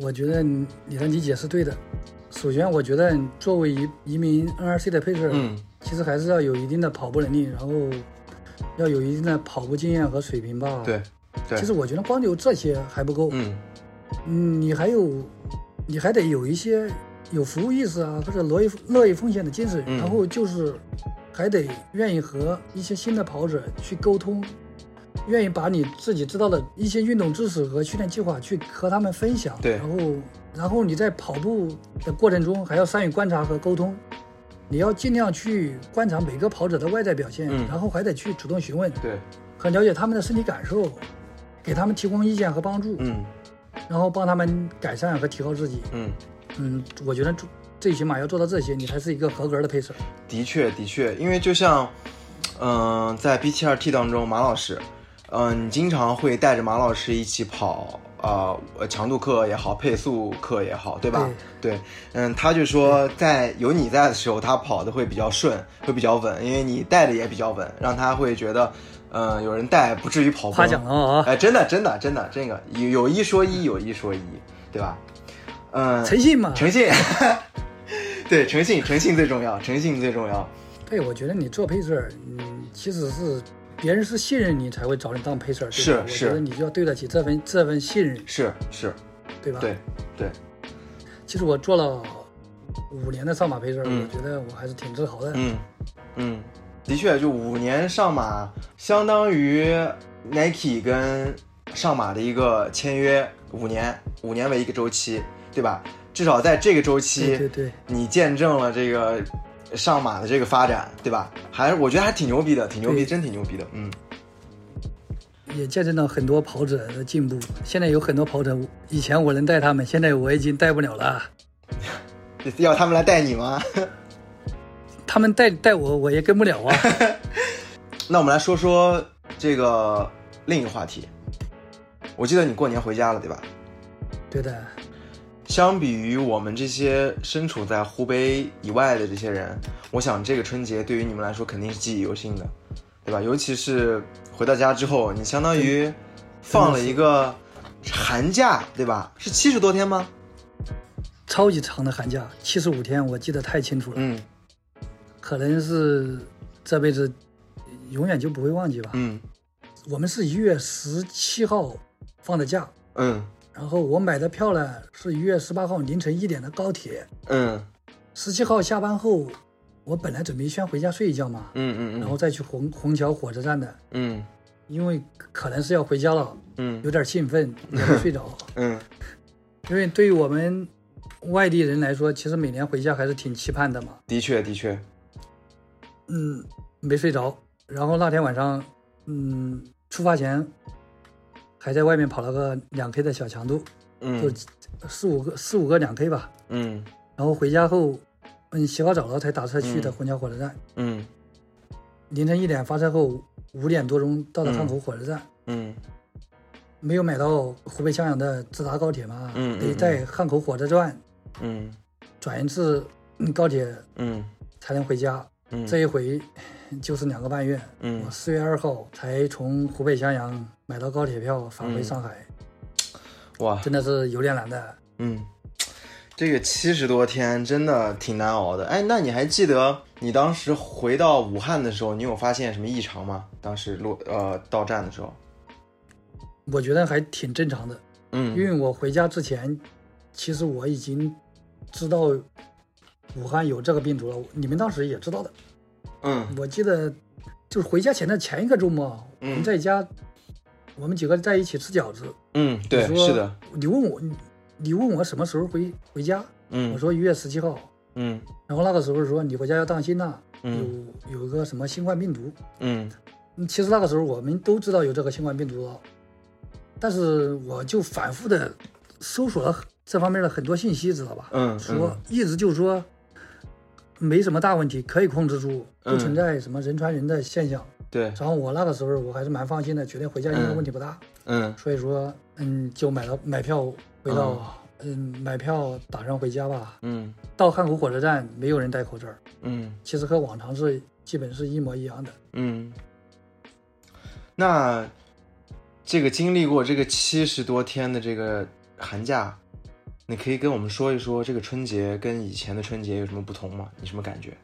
[0.00, 1.76] 我觉得你你的理解是对的。
[2.30, 5.58] 首先，我觉得作为一一名 NRC 的配置，嗯。
[5.82, 7.72] 其实还是要有一定的跑步能力，然后
[8.76, 11.02] 要有一定的跑步经验和水平吧。，对
[11.48, 11.58] 对。
[11.58, 13.56] 其实我觉得光有这些还不够，嗯。
[14.26, 15.10] 嗯，你还有，
[15.86, 16.86] 你还得有一些
[17.30, 19.98] 有服务意识啊，或者乐意乐意奉献的精神，嗯。
[19.98, 20.74] 然后就是
[21.32, 24.44] 还得愿意和一些新的跑者去沟通，
[25.28, 29.58] 愿意把你自己知道的一些运动知识和训练计划去和他们分享。
[29.60, 29.98] 对然后
[30.54, 31.68] 然后你在跑步
[32.04, 33.96] 的过程中还要善于观察和沟通。
[34.68, 39.18] 你要尽量去观察每个跑者的外在表现，嗯然后还得去主动询问对，
[39.58, 40.90] 和了解他们的身体感受，
[41.62, 42.96] 给他们提供意见和帮助。
[43.00, 43.24] 嗯
[43.88, 45.82] 然后帮他们改善和提高自己。
[45.92, 46.10] 嗯。
[46.58, 47.48] 嗯，我觉得最
[47.78, 49.94] 最起码要做到这些，你才是一个合格的配色。
[50.28, 51.88] 的确，的确，因为就像，
[52.60, 54.78] 嗯、在 BTRT 当中，马老师，
[55.30, 61.28] 嗯、你经常会带着马老师一起跑，呃，呃强度课也好，配速课也好，对吧？
[61.60, 61.80] 对，
[62.12, 68.72] 嗯，他就说在有你在的时候，他跑的会比较顺，会比较稳，因为你带的也比较稳，让他会觉得，
[69.12, 70.52] 嗯、有人带不至于跑崩。
[70.52, 71.24] 夸奖了啊！
[71.26, 74.20] 哎，真的，真的，真的，这个有有一说一，有一说一，
[74.72, 74.98] 对吧？
[75.72, 76.88] 嗯，诚信嘛，诚信，
[78.28, 80.48] 对，诚信，诚信最重要，诚信最重要。
[80.88, 81.94] 对，我觉得你做配色，
[82.26, 83.40] 嗯，其实是
[83.80, 88.92] 别人是信任你才会找你当配色，对吧是我觉得你就要对得起这份这份信任，是是，
[89.42, 89.60] 对吧？。
[89.60, 89.76] 对
[90.16, 90.30] 对，
[91.26, 92.02] 其实我做了
[92.92, 95.32] 五年的上马配色，嗯我觉得我还是挺自豪的。
[95.34, 95.56] 嗯
[96.16, 96.42] 嗯，
[96.84, 99.66] 的确，就五年上马，相当于
[100.30, 101.34] Nike 跟
[101.74, 105.82] 上马的一个签约，五年，五年为一个周期，对吧？
[106.12, 109.22] 至少在这个周期，对对对，你见证了这个
[109.74, 111.30] 上马的这个发展，对吧？
[111.50, 113.66] 还是我觉得还挺牛逼的，挺牛逼，真挺牛逼的。
[113.72, 113.90] 嗯，
[115.54, 117.38] 也见证了很多跑者的进步。
[117.64, 118.56] 现在有很多跑者，
[118.88, 121.22] 以前我能带他们，现在我已经带不了了。
[122.56, 123.60] 要他们来带你吗？
[125.06, 126.76] 他们带带我，我也跟不了啊。
[128.08, 129.04] 那我们来说说
[129.38, 130.08] 这个
[130.46, 131.08] 另一个话题。
[132.16, 133.40] 我记得你过年回家了，对吧？
[134.30, 134.64] 对的，
[135.50, 139.58] 相比于我们这些身处在湖北以外的这些人，
[139.90, 142.46] 我想这个春节对于你们来说肯定是记忆犹新的，
[143.04, 143.20] 对吧？
[143.20, 144.00] 尤其是
[144.32, 145.92] 回到家之后，你相当于
[146.40, 147.34] 放了一个
[147.90, 149.12] 寒假，对吧？
[149.18, 150.08] 是七十多天吗？
[151.26, 154.22] 超级长的寒假，七十五天，我记得太清楚了，嗯
[155.20, 156.16] 可能是
[156.64, 157.12] 这辈子
[157.90, 158.90] 永远就不会忘记吧。
[158.94, 159.20] 嗯
[159.88, 161.74] 我们是一月十七号
[162.22, 163.20] 放的假，嗯
[163.52, 167.60] 然后我买的票呢是一月十八号凌晨一点的高铁，嗯
[168.14, 169.26] 十七号下班后，
[169.84, 174.24] 我本来准备先回家睡一觉嘛，嗯嗯然后再去虹虹桥火车站的，嗯
[174.68, 178.36] 因为可能是要回家了，嗯有点兴奋，也没睡着。
[178.54, 178.78] 嗯
[179.68, 180.66] 因为对于我们
[181.28, 183.98] 外地人来说，其实每年回家还是挺期盼的嘛。
[184.06, 184.78] 的确的确，
[186.08, 186.42] 嗯，
[186.80, 187.36] 没睡着，
[187.66, 188.62] 然后那天晚上，
[189.06, 190.44] 嗯，出发前
[191.62, 193.64] 还在外面跑了个两 K 的小强度，就
[194.00, 194.34] 嗯
[194.88, 196.30] 四五个四五个两 K 吧。
[196.48, 196.82] 嗯。
[197.14, 197.98] 然后回家后，
[198.52, 200.56] 嗯，洗好澡了才打车去的虹桥火车站。
[200.76, 201.04] 嗯。
[202.08, 205.74] 凌晨一点发车后，五点多钟到的汉口火车站，嗯。
[206.80, 210.98] 没有买到湖北襄阳的直达高铁嘛，嗯嗯得在汉口火车站
[211.42, 211.70] 嗯。
[212.18, 212.82] 转一次
[213.18, 214.24] 嗯高铁嗯。
[214.60, 215.22] 才能回家。
[215.50, 216.18] 嗯，这一回
[216.80, 222.26] 就是两个半月，嗯我四月二号才从湖北襄阳买到高铁票返回嗯上海，
[223.38, 224.74] 哇，真的是有点难的。
[224.98, 225.20] 嗯，
[226.14, 228.66] 这个七十多天真的挺难熬的。
[228.66, 233.24] 哎，那你还记得你当时回到武汉的时候，你有发现什么异常吗？
[233.40, 235.12] 当时落呃到站的时候，
[236.52, 237.80] 我觉得还挺正常的，
[238.12, 239.58] 嗯，因为我回家之前，
[240.12, 241.14] 其实我已经
[241.72, 242.12] 知道
[243.16, 245.32] 武汉有这个病毒了，你们当时也知道的。
[246.02, 246.92] 嗯我记得
[247.48, 249.86] 就是回家前的前一个周末，我们在家，
[250.76, 252.04] 我们几个在一起吃饺子。
[252.34, 254.12] 嗯，对，是的，你问我，你
[254.56, 256.24] 你问我什么时候回回家？
[256.50, 257.58] 嗯我说一月十七号。
[257.96, 262.32] 嗯然后那个时候说你回家要当心呐、嗯有有个什么新冠病毒。
[262.60, 262.90] 嗯
[263.36, 265.80] 嗯其实那个时候我们都知道有这个新冠病毒了，
[266.78, 268.50] 但是我就反复的
[269.00, 271.28] 搜索了这方面的很多信息，知道吧？
[271.32, 272.82] 嗯，说一直就说
[274.00, 277.64] 没什么大问题，可以控制住，不嗯存在什么人传人的现象。
[277.88, 281.54] 对，然后我那个时候我还是蛮放心的，觉得回家应该问题不大，嗯。
[281.56, 283.64] 所以说嗯就买了买票
[284.02, 286.78] 回到嗯买票打算回家吧。
[286.82, 287.14] 嗯。
[287.36, 289.06] 到汉口火车站没有人戴口罩，
[289.42, 289.72] 嗯。
[289.84, 292.10] 其实和往常是基本是一模一样的。
[292.34, 292.72] 嗯，
[294.36, 294.88] 那
[295.84, 298.46] 这个经历过这个七十多天的这个
[298.78, 299.36] 寒假，
[300.10, 303.70] 你可以跟我们说一说这个春节跟以前的春节有什么不同吗？
[303.80, 304.36] 你什么感觉？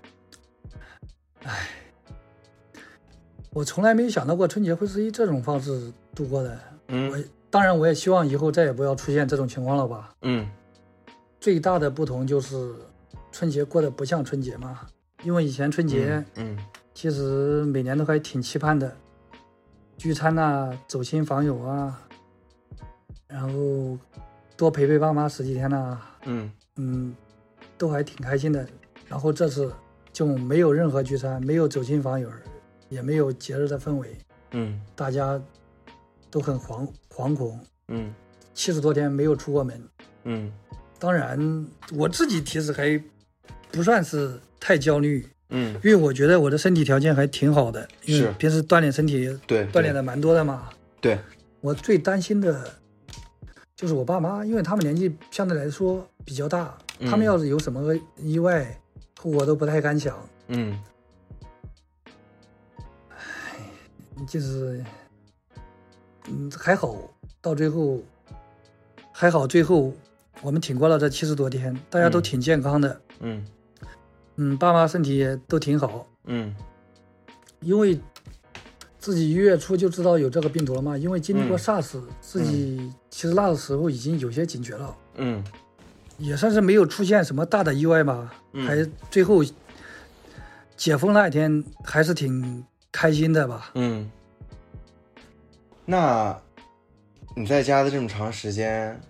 [3.53, 6.57] 我从来没想到过春节会是以这种方式度过的。
[6.87, 10.15] 我嗯当然我也希望以后再也不要出现这种情况了吧。
[10.23, 10.49] 嗯
[11.41, 12.73] 最大的不同就是
[13.33, 14.87] 春节过得不像春节嘛，
[15.25, 16.57] 因为以前春节嗯
[16.95, 18.97] 其实每年都还挺期盼的，
[19.99, 22.01] 聚餐呐、走亲访友啊，
[23.27, 23.99] 然后
[24.57, 26.51] 多陪陪爸妈十几天呐、嗯。
[26.77, 27.15] 嗯，
[27.79, 28.67] 都还挺开心的。
[29.09, 29.73] 然后这次
[30.13, 32.31] 就没有任何聚餐，没有走亲访友，
[32.89, 34.17] 也没有节日的氛围，
[34.53, 34.81] 嗯。
[34.95, 35.41] 大家
[36.31, 37.59] 都很惶惶恐。
[37.89, 38.13] 嗯。
[38.55, 39.81] 七十多天没有出过门，
[40.25, 40.53] 嗯。
[40.99, 42.99] 当然我自己其实还
[43.71, 50.71] 不算是太焦虑，嗯，因为我觉得我的身体条件还挺好的，因为平时锻炼身体对，锻炼的蛮多的嘛。
[50.99, 51.19] 对，
[51.61, 52.73] 我最担心的
[53.77, 58.81] 就是我爸妈，因为他们年纪相对来说比较大，嗯他们要是有什么意外，
[59.23, 60.19] 我都不太敢想。
[60.49, 60.83] 嗯。
[64.27, 64.83] 就是，
[66.29, 66.97] 嗯，还好，
[67.43, 68.01] 到最后
[69.13, 69.93] 还好，最后
[70.41, 73.47] 我们挺过了这七十多天，大家都嗯挺健康的，嗯。
[74.37, 76.57] 嗯，爸妈身体也都挺好，嗯。
[77.61, 78.01] 因为
[79.07, 81.61] 自己一月初就知道有这个病毒了嘛，因为经历过嗯。
[81.61, 85.45] SARS，、自己其实那个时候已经有些警觉了，嗯。
[86.19, 88.67] 也算是没有出现什么大的意外吧，嗯。
[88.67, 89.45] 还最后
[90.77, 93.71] 解封那一天还是挺开心的吧。
[93.75, 94.11] 嗯，
[95.85, 96.37] 那
[97.37, 99.01] 你在家的这么长时间，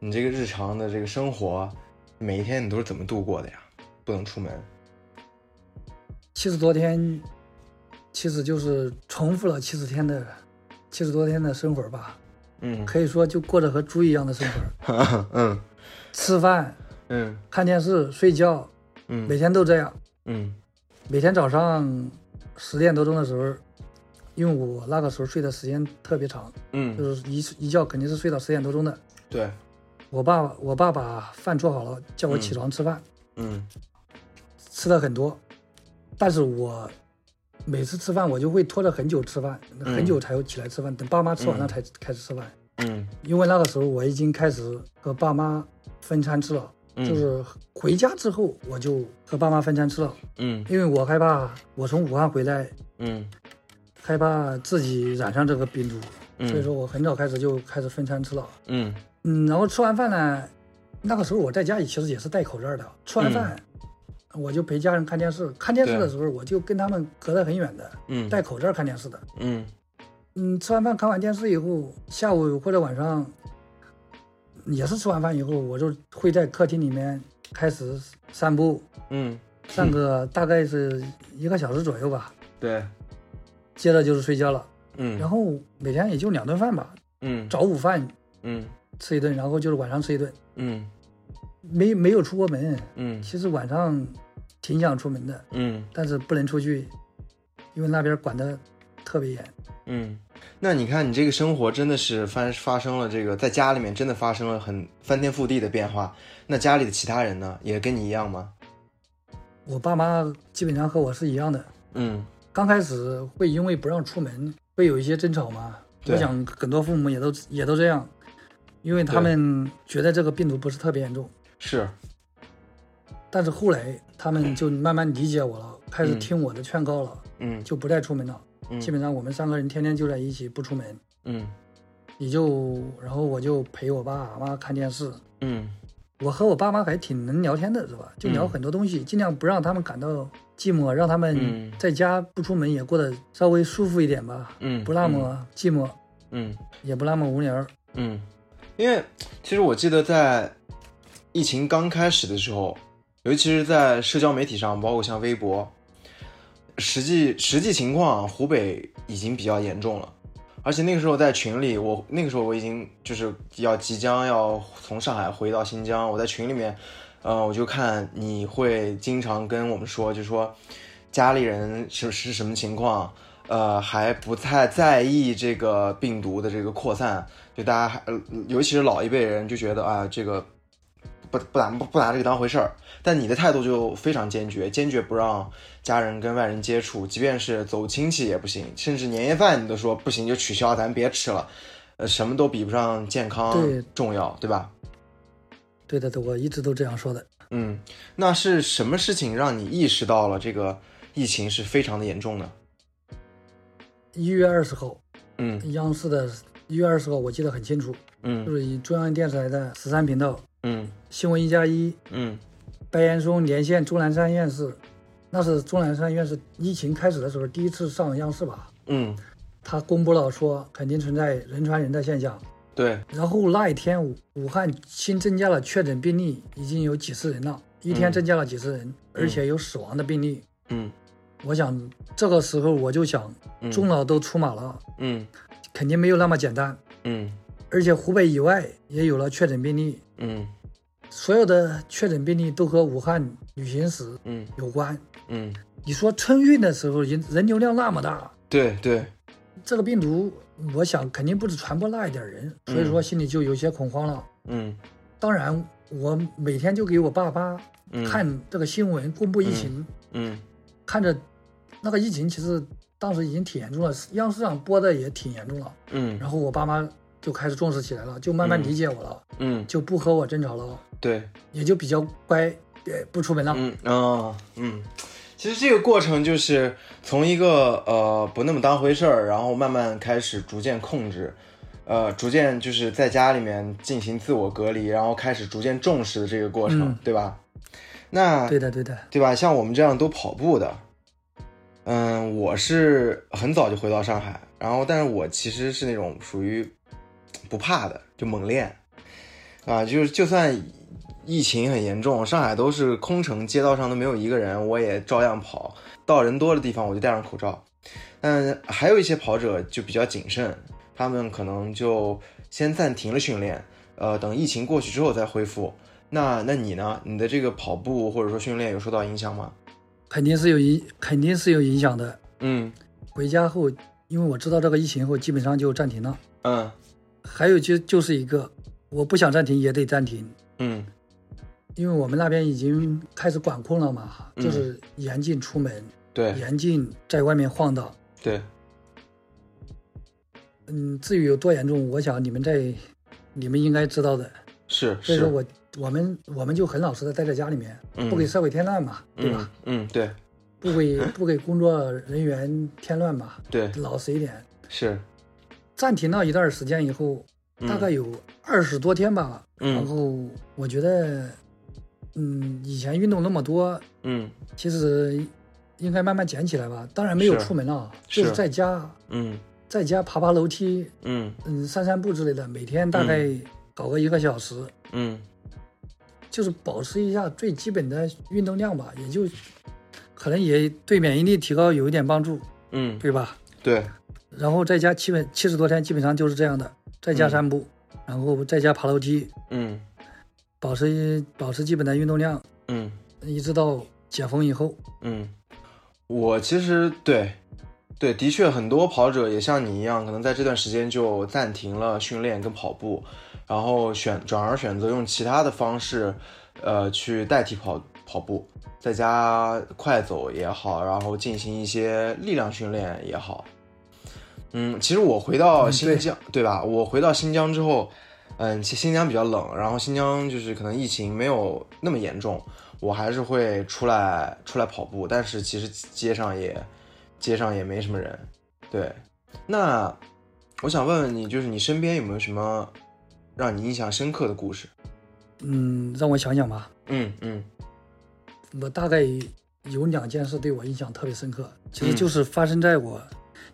[0.00, 1.70] 你这个日常的这个生活，
[2.18, 3.60] 每一天你都是怎么度过的呀？
[4.04, 4.52] 不能出门。
[6.34, 7.22] 七十多天，
[8.12, 10.26] 其实就是重复了七十天的
[10.90, 12.16] 七十多天的生活吧，
[12.60, 12.84] 嗯。
[12.84, 14.46] 可以说就过着和猪一样的生
[14.82, 15.58] 活， 嗯。
[16.12, 16.74] 吃饭、
[17.08, 17.36] 嗯。
[17.50, 18.68] 看电视、睡觉，
[19.06, 19.92] 每嗯天都这样。
[20.24, 20.54] 嗯。
[21.08, 22.10] 每天早上
[22.56, 23.54] 十点多钟的时候，
[24.34, 28.98] 因为我那个时候睡的时间特别长，就嗯，是一一觉肯定是睡到十点多钟的。
[29.30, 29.50] 对，
[30.10, 33.00] 我爸我爸把饭做好了，叫我起床吃饭，
[33.36, 33.66] 嗯。
[34.70, 35.36] 吃的很多，
[36.16, 36.88] 但是我
[37.68, 42.50] 每次吃饭我就会拖着很久吃饭，嗯很久才会起来吃饭，等爸妈吃完了嗯才开始吃饭。
[42.78, 43.06] 嗯。
[43.22, 45.62] 因为那个时候我已经开始和爸妈
[46.00, 50.64] 分餐吃了，嗯，就是回家之后我就和爸妈分餐吃了，嗯。
[50.70, 52.66] 因为我害怕我从武汉回来，
[52.98, 53.24] 嗯。
[54.00, 55.96] 害怕自己染上这个病毒，
[56.38, 58.48] 嗯，所以说我很早开始就开始分餐吃了。
[58.68, 58.94] 嗯。
[59.24, 60.42] 嗯，然后吃完饭呢，
[61.02, 62.86] 那个时候我在家里其实也是戴口罩的。
[63.04, 63.54] 吃完饭，
[64.34, 65.48] 我就陪家人看电视。
[65.58, 68.28] 看电视的时候，我就跟他们隔得很远的，嗯。
[68.28, 69.20] 戴口罩看电视的。
[69.38, 69.66] 嗯。
[70.34, 73.26] 嗯，吃完饭看完电视以后，下午或者晚上，
[74.66, 77.20] 也是吃完饭以后，我就会在客厅里面
[77.52, 77.98] 开始
[78.32, 79.38] 散步，嗯，
[79.68, 81.02] 散个大概是
[81.36, 82.32] 一个小时左右吧。
[82.60, 82.84] 对，
[83.74, 84.64] 接着就是睡觉了，
[84.98, 87.48] 嗯，然后每天也就两顿饭吧，嗯。
[87.48, 88.06] 早午饭
[88.42, 88.64] 嗯。
[89.00, 90.84] 吃一顿，然后就是晚上吃一顿，嗯
[91.60, 92.78] 没没有出过门。
[92.96, 94.06] 嗯其实晚上
[94.60, 96.88] 挺想出门的，嗯但是不能出去，
[97.74, 98.58] 因为那边管的
[99.04, 99.44] 特别严。
[99.86, 100.18] 嗯，
[100.60, 106.14] 那你看你这个生活真的是发发生了这个在家里面真的发生了很翻天覆地的变化。
[106.46, 108.50] 那家里的其他人呢，也跟你一样吗？
[109.64, 115.76] 我爸妈基本上和我是一样的，嗯刚开始会因为不让出门，会有一些争吵嘛。
[116.04, 118.06] 对我想很多父母也都也都这样，
[118.82, 121.28] 因为他们觉得这个病毒不是特别严重。
[121.58, 121.88] 是，
[123.30, 127.62] 但是后来他们就慢慢理解我了，开始嗯听我的劝告了，嗯。
[127.64, 128.40] 就不再出门了。
[128.70, 128.80] 嗯。
[128.80, 131.46] 基本上我们三个人天天就在一起，不出门，嗯。
[132.16, 135.10] 你就然后我就陪我爸妈看电视。
[135.40, 135.68] 嗯。
[136.20, 138.12] 我和我爸妈还挺能聊天的，是吧？
[138.18, 140.08] 就聊嗯很多东西，尽量不让他们感到
[140.56, 141.72] 寂寞，让他们嗯。
[141.78, 145.88] 在家不出门也过得稍微舒服一点吧，嗯，不那么寂寞，
[146.30, 146.56] 嗯。
[146.82, 147.66] 也不那么无聊。
[147.94, 148.20] 嗯，
[148.76, 149.02] 因为
[149.42, 150.52] 其实我记得在
[151.32, 152.76] 疫情刚开始的时候，
[153.22, 155.70] 尤其是在社交媒体上，包括像微博，
[156.78, 160.12] 实际实际情况，湖北已经比较严重了。
[160.62, 166.76] 而且那个时候在群里，我那个时候我已经就是要即将要从上海回到新疆，我在群里面，
[167.22, 170.54] 呃，我就看你会经常跟我们说，就说
[171.12, 173.10] 家里人是是什么情况，
[173.46, 177.24] 呃，还不太在意这个病毒的这个扩散，
[177.56, 178.02] 就大家还，
[178.48, 180.44] 尤其是老一辈人就觉得啊，这个
[181.30, 185.50] 不不拿不不拿这个当回事儿，但你的态度就非常坚决，坚决不让
[185.82, 191.48] 家人跟外人接触，即便是走亲戚也不行，甚至年夜饭你都说不行就取消，咱别吃了，
[191.96, 194.70] 呃，什么都比不上健康对重要，对吧？
[195.86, 197.26] 对的，对，我一直都这样说的。
[197.50, 197.78] 嗯，
[198.14, 200.78] 那是什么事情让你意识到了这个
[201.14, 202.52] 疫情是非常的严重呢？
[204.12, 204.94] 一月二十号，
[205.38, 206.30] 嗯央视的
[206.66, 210.88] 一月二十号，我记得很清楚，嗯就嗯是以中央电视台的十三频道嗯。
[211.10, 212.38] 新闻一加一，嗯。
[212.90, 214.74] 白岩松连线钟南山院士，
[215.28, 218.70] 那是钟南山院士疫情开始的时候第一次上央视吧？
[218.86, 219.14] 嗯，
[219.62, 222.40] 他公布了说肯定存在人传人的现象，
[222.74, 230.42] 对，然后那一天武武汉新增加了确诊病例，已经有几十人了，一天嗯增加了几十人，而且有死亡的病例。
[230.70, 230.90] 嗯。
[231.44, 231.78] 我想
[232.16, 233.70] 这个时候我就想，嗯。
[233.70, 235.26] 中老都出马了，嗯。
[235.74, 236.76] 肯定没有那么简单。
[237.04, 237.30] 嗯
[237.70, 240.46] 而且湖北以外也有了确诊病例，嗯
[241.10, 244.98] 所有的确诊病例都和武汉旅行史嗯有关。
[245.28, 245.52] 嗯，
[245.84, 249.04] 你说春运的时候人人流量那么大，对对，
[249.64, 250.32] 这个病毒，
[250.74, 254.24] 我想肯定不止传播那一点人，所以说心里就有些恐慌了。
[254.46, 254.74] 嗯
[255.18, 257.56] 当然，我每天就给我爸妈
[257.90, 260.38] 嗯看这个新闻，公布疫情，嗯
[260.86, 261.14] 看着
[261.80, 262.62] 那个疫情其实
[262.98, 265.74] 当时已经挺严重了，央视上播的也挺严重了。
[265.90, 266.86] 嗯然后我爸妈
[267.20, 272.44] 就开始重视起来了，就慢慢理解我了，嗯，就不和我争吵了，对，也就比较乖，
[272.84, 273.54] 也不出门了。
[273.56, 274.82] 嗯啊嗯，
[275.36, 281.34] 其实这个过程就是从一个呃不那么当回事儿，然后慢慢开始逐渐控制，
[281.84, 287.38] 呃，逐渐就是在家里面进行自我隔离，然后开始逐渐重视的这个过程，嗯对吧？
[288.10, 289.34] 那对的，对的，对吧？
[289.34, 290.74] 像我们这样都跑步的，
[291.84, 296.66] 嗯，我是很早就回到上海，然后但是我其实是那种属于
[297.48, 298.76] 不怕的，就猛练
[299.64, 300.62] 啊，就是就算
[301.24, 305.74] 疫情很严重，上海都是空城，街道上都没有一个人，我也照样跑。
[306.06, 307.64] 到人多的地方我就戴上口罩。
[308.20, 310.56] 但还有一些跑者就比较谨慎，
[310.96, 312.18] 他们可能就
[312.50, 313.62] 先暂停了训练，
[313.96, 315.72] 呃，等疫情过去之后再恢复。
[316.10, 317.00] 那那你呢？
[317.04, 319.52] 你的这个跑步或者说训练有受到影响吗？
[320.08, 322.18] 肯定是有影，肯定是有影响的。
[322.40, 322.72] 嗯
[323.10, 323.70] 回家后，
[324.08, 326.18] 因为我知道这个疫情后，基本上就暂停了。
[326.42, 326.70] 嗯
[327.22, 328.50] 还有就就是一个，
[328.88, 330.28] 我不想暂停也得暂停，
[330.58, 330.84] 嗯
[331.74, 335.72] 因为我们那边已经开始管控了嘛，嗯就是严禁出门，
[336.12, 337.94] 对严禁在外面晃荡。
[338.20, 338.42] 对，
[340.66, 342.74] 嗯，至于有多严重，我想你们在，
[343.32, 344.28] 你们应该知道的。
[344.66, 345.44] 是是，所以说我
[345.78, 349.50] 我们我们就很老实的待在家里面，嗯不给社会添乱嘛，对吧？
[349.64, 349.84] 嗯？
[349.84, 350.10] 嗯，对
[350.58, 354.34] 不给不给工作人员添乱嘛，对老实一点。
[354.68, 354.98] 是，
[355.78, 357.24] 暂停了一段时间以后，
[357.60, 357.68] 嗯。
[357.68, 358.04] 大概有
[358.42, 359.74] 二十多天吧，嗯。
[359.76, 360.12] 然后
[360.56, 361.30] 我觉得，
[362.16, 364.28] 嗯，以前运动那么多，嗯。
[364.56, 365.24] 其实
[365.78, 366.86] 应该慢慢捡起来吧。
[366.92, 368.22] 当然没有出门了，是。
[368.22, 369.38] 就是在家嗯。
[369.68, 371.32] 在家爬爬楼梯，嗯。
[371.46, 373.30] 嗯，散散步之类的，每天大概
[373.72, 374.56] 搞个一个小时，
[374.90, 375.16] 嗯。
[376.28, 379.26] 就是保持一下最基本的运动量吧，也就
[380.14, 382.40] 可能也对免疫力提高有一点帮助，
[382.72, 383.36] 嗯，对吧？
[383.62, 383.82] 对，
[384.38, 386.70] 然后在家基本七十多天基本上就是这样的，
[387.02, 387.66] 在家散步，
[388.06, 389.80] 然后在家爬楼梯，嗯
[390.60, 392.90] 保持保持基本的运动量，嗯
[393.22, 394.74] 一直到解封以后。
[395.02, 395.28] 嗯，
[396.06, 397.32] 我其实对。
[398.00, 403.02] 对，的确，很多跑者也像你一样，可能在这段时间就暂停了训练跟跑步，
[403.44, 406.14] 然后选转而选择用其他的方式，
[406.62, 408.46] 呃，去代替跑跑步，
[408.78, 413.44] 在家快走也好，然后进行一些力量训练也好。
[414.52, 416.62] 嗯，其实我回到新疆，对吧？
[416.62, 417.90] 我回到新疆之后，
[418.38, 422.42] 嗯，其新疆比较冷，然后新疆就是可能疫情没有那么严重，
[422.80, 426.56] 我还是会出来出来跑步，但是其实街上也
[427.18, 428.18] 街上也没什么人。
[428.70, 428.92] 对，
[429.46, 429.94] 那
[430.62, 432.68] 我想问问你，就是你身边有没有什么
[433.36, 434.68] 让你印象深刻的故事？
[435.40, 436.70] 嗯，让我想想吧。
[436.86, 437.44] 嗯嗯
[438.60, 439.02] 我大概
[439.64, 443.00] 有两件事对我印象特别深刻，其实就是发生在我、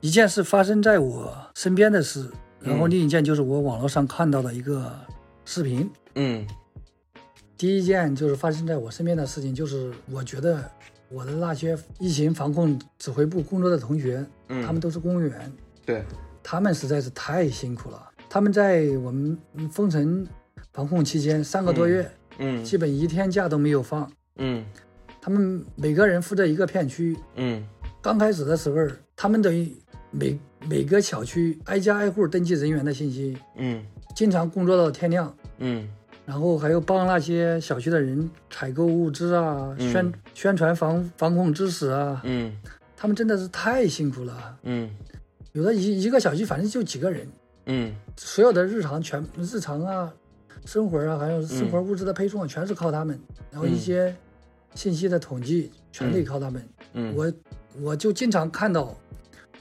[0.04, 2.90] 一件事发生在我身边的事，然后嗯。
[2.90, 4.94] 另一件就是我网络上看到的一个
[5.46, 5.90] 视频。
[6.16, 6.46] 嗯。
[7.56, 10.62] 第一件就是发生在我身边的事情，就是我觉得
[11.08, 15.50] 我的那些疫情防控指挥部工作的同学，嗯，他们都是公务员，
[15.86, 16.04] 对，
[16.42, 18.10] 他们实在是太辛苦了。
[18.28, 19.38] 他们在我们
[19.72, 20.26] 封城
[20.74, 22.62] 防控期间三个多月，嗯。
[22.62, 24.12] 基本一天假都没有放。
[24.36, 24.66] 嗯。
[25.22, 27.66] 他们每个人负责一个片区，嗯。
[28.02, 29.74] 刚开始的时候，他们等于
[30.14, 33.84] 每每个小区挨家挨户登记人员的信息，嗯。
[34.14, 35.88] 经常工作到天亮，嗯。
[36.24, 39.92] 然后还有帮那些小区的人采购物资啊，嗯。
[39.92, 42.56] 宣宣传防防控知识啊，嗯。
[42.96, 44.56] 他们真的是太辛苦了。
[44.62, 44.88] 嗯。
[45.52, 47.28] 有的一一个小区反正就几个人，
[47.66, 47.92] 嗯。
[48.16, 50.12] 所有的日常全日常啊、
[50.64, 53.18] 生活啊，还有生活物资的配送啊，全是靠他们，
[53.50, 54.14] 然后一些
[54.76, 56.68] 信息的统计全得靠他们。
[56.92, 57.32] 嗯，我
[57.82, 58.96] 我就经常看到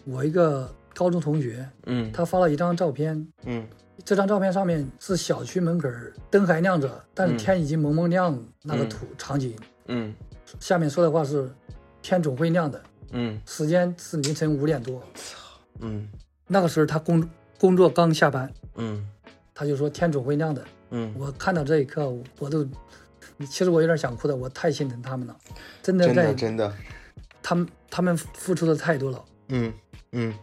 [0.06, 2.12] 我一个高中同学，嗯。
[2.12, 3.68] 他发了一张照片，嗯。
[4.04, 5.88] 这张照片上面是小区门口
[6.30, 8.89] 灯还亮着，但是嗯天已经蒙蒙亮那个嗯。
[8.89, 9.56] 图场景，
[9.88, 10.13] 嗯。
[10.60, 11.50] 下面说的话是
[12.02, 13.39] 天总会亮的，嗯。
[13.46, 15.02] 时间是凌晨五点多，
[15.80, 16.08] 嗯。
[16.48, 19.08] 那个时候他工工作刚下班，嗯。
[19.54, 20.63] 他就说天总会亮的。
[20.96, 22.63] 嗯，我看到这一刻，我都，
[23.50, 25.36] 其实我有点想哭的，我太心疼他们了，
[25.82, 26.74] 真的真在的真的，
[27.42, 29.26] 他们他们付出的太多了。
[29.50, 29.74] 嗯
[30.13, 30.34] 嗯。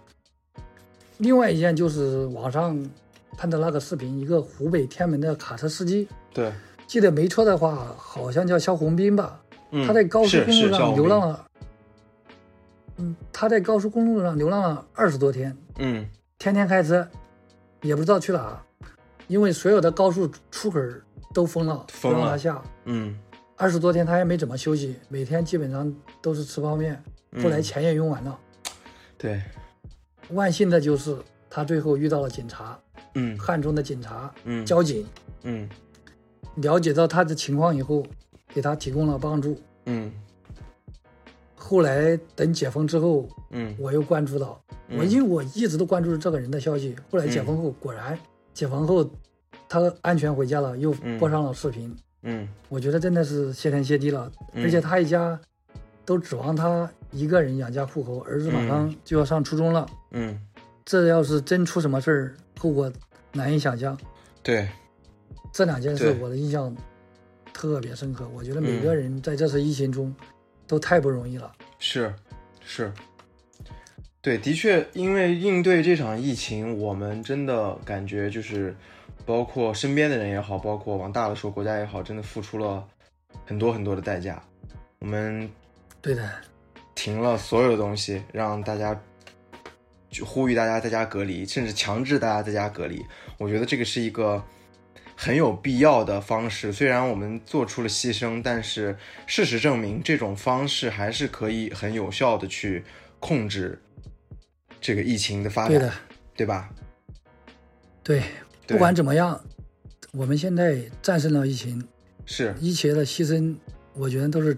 [1.19, 2.79] 另外一件就是网上
[3.37, 6.53] 看的那个视频，一个湖北天门的卡车司机，对，
[6.87, 11.47] 记得没错的话，好像叫肖红斌吧，嗯他在高速公路上流浪了，
[12.99, 16.07] 嗯，他在高速公路上流浪了二十多天，嗯。
[16.39, 17.07] 天天开车，
[17.83, 18.59] 也不知道去哪，
[19.27, 20.81] 因为所有的高速出口
[21.35, 22.19] 都封了，封了。
[22.19, 22.63] 不让他下。
[22.87, 23.15] 嗯。
[23.57, 26.99] 二十多天他也没怎么休息，每天基本上都是吃泡面，
[27.33, 27.43] 嗯。
[27.43, 28.39] 后来钱也用完了。
[29.19, 29.43] 对，
[30.33, 31.17] 万幸的就是
[31.49, 32.79] 他最后遇到了警察，
[33.15, 33.39] 嗯。
[33.39, 34.65] 汉中的警察、嗯。
[34.65, 35.07] 交警，
[35.43, 35.69] 嗯。
[36.57, 38.05] 了解到他的情况以后，
[38.49, 39.61] 给他提供了帮助。
[39.87, 40.13] 嗯。
[41.55, 43.75] 后来等解封之后，嗯。
[43.79, 44.99] 我又关注到，嗯。
[44.99, 46.97] 我因为我一直都关注这个人的消息。
[47.11, 48.19] 后来解封后，果然
[48.53, 49.09] 解封后
[49.69, 51.19] 他安全回家了，又嗯。
[51.19, 51.97] 播上了视频。
[52.23, 52.49] 嗯。
[52.69, 54.65] 我觉得真的是谢天谢地了，嗯。
[54.65, 55.39] 而且他一家
[56.05, 60.41] 都指望他一个人养家糊口，儿子马上就要上初中了，嗯，
[60.85, 62.93] 这要是真出什么事儿，后果
[63.33, 63.99] 难以想象。
[64.43, 64.69] 对，
[65.53, 66.75] 这两件事我的印象
[67.53, 70.15] 特别深刻，我觉得每个人在这次疫情中
[70.67, 71.53] 都太不容易了。
[71.79, 72.15] 是
[72.65, 72.93] 是，
[74.23, 78.75] 对，的确，因为应对这场疫情，我们真的感觉就是，
[79.27, 82.87] 包括身边的人也好，包括往大了说国家也好，真的付出了
[83.45, 84.43] 很多很多的代价。
[85.01, 85.51] 我们
[86.01, 86.31] 对的，
[87.01, 89.01] 停了所有的东西，让大家
[90.11, 93.03] 就呼吁大家在家隔离，甚至强制大家在家隔离。
[93.39, 94.45] 我觉得这个是一个
[95.17, 96.71] 很有必要的方式。
[96.71, 98.95] 虽然我们做出了牺牲，但是
[99.27, 102.85] 事实证明，这种方式还是可以很有效的去
[103.19, 103.81] 控制
[104.79, 105.93] 这个疫情的发展，对的，
[106.37, 106.69] 对吧？
[108.05, 108.21] 对，
[108.67, 109.43] 对不管怎么样，
[110.13, 111.83] 我们现在战胜了疫情，
[112.27, 113.57] 是，一切的牺牲，
[113.95, 114.55] 我觉得都是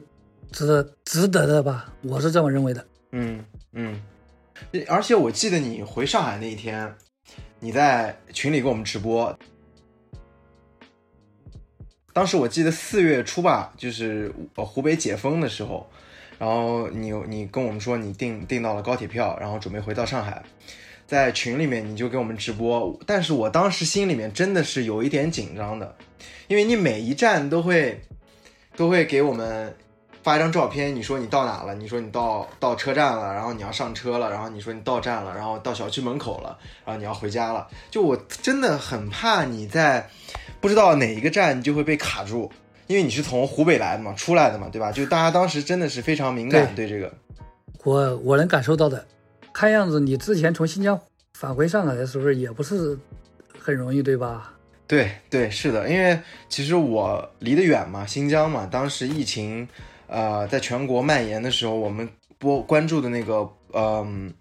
[0.53, 2.87] 值得值得的吧，我是这么认为的。
[3.13, 4.01] 嗯嗯。
[4.89, 6.95] 而且我记得你回上海那一天，
[7.59, 9.37] 你在群里给我们直播。
[12.13, 15.89] 当时我记得四月初吧，就是湖北解封的时候，
[16.39, 20.43] 然后你你跟我们说你订订到了高铁票，然后准备回到上海，
[21.07, 25.97] 在群里面你就给我们直播，但是我当时心里面真的是有一点紧张的，
[26.49, 27.99] 因为你每一站都会
[28.77, 29.75] 都会给我们
[30.23, 40.09] 发一张照片，你说你到哪了，你说你到到车站了，然后你要上车了，然后你说你到站了，然后到小区门口了，然后你要回家了，就我真的很怕你在
[40.61, 42.51] 不知道哪一个站你就会被卡住，
[42.87, 44.93] 因为你是从湖北来的嘛，出来的嘛，对吧？
[44.93, 47.13] 就大家当时真的是非常敏感对这个，
[47.83, 49.05] 我我能感受到的，
[49.53, 51.01] 看样子你之前从新疆
[51.35, 52.97] 返回上海的时候也不是
[53.59, 54.53] 很容易，对吧？
[54.87, 59.67] 对对，是的，因为其实我离得远嘛，新疆嘛，当时疫情
[60.13, 62.07] 呃在全国蔓延的时候，我们
[62.39, 64.33] 播关注的那个嗯、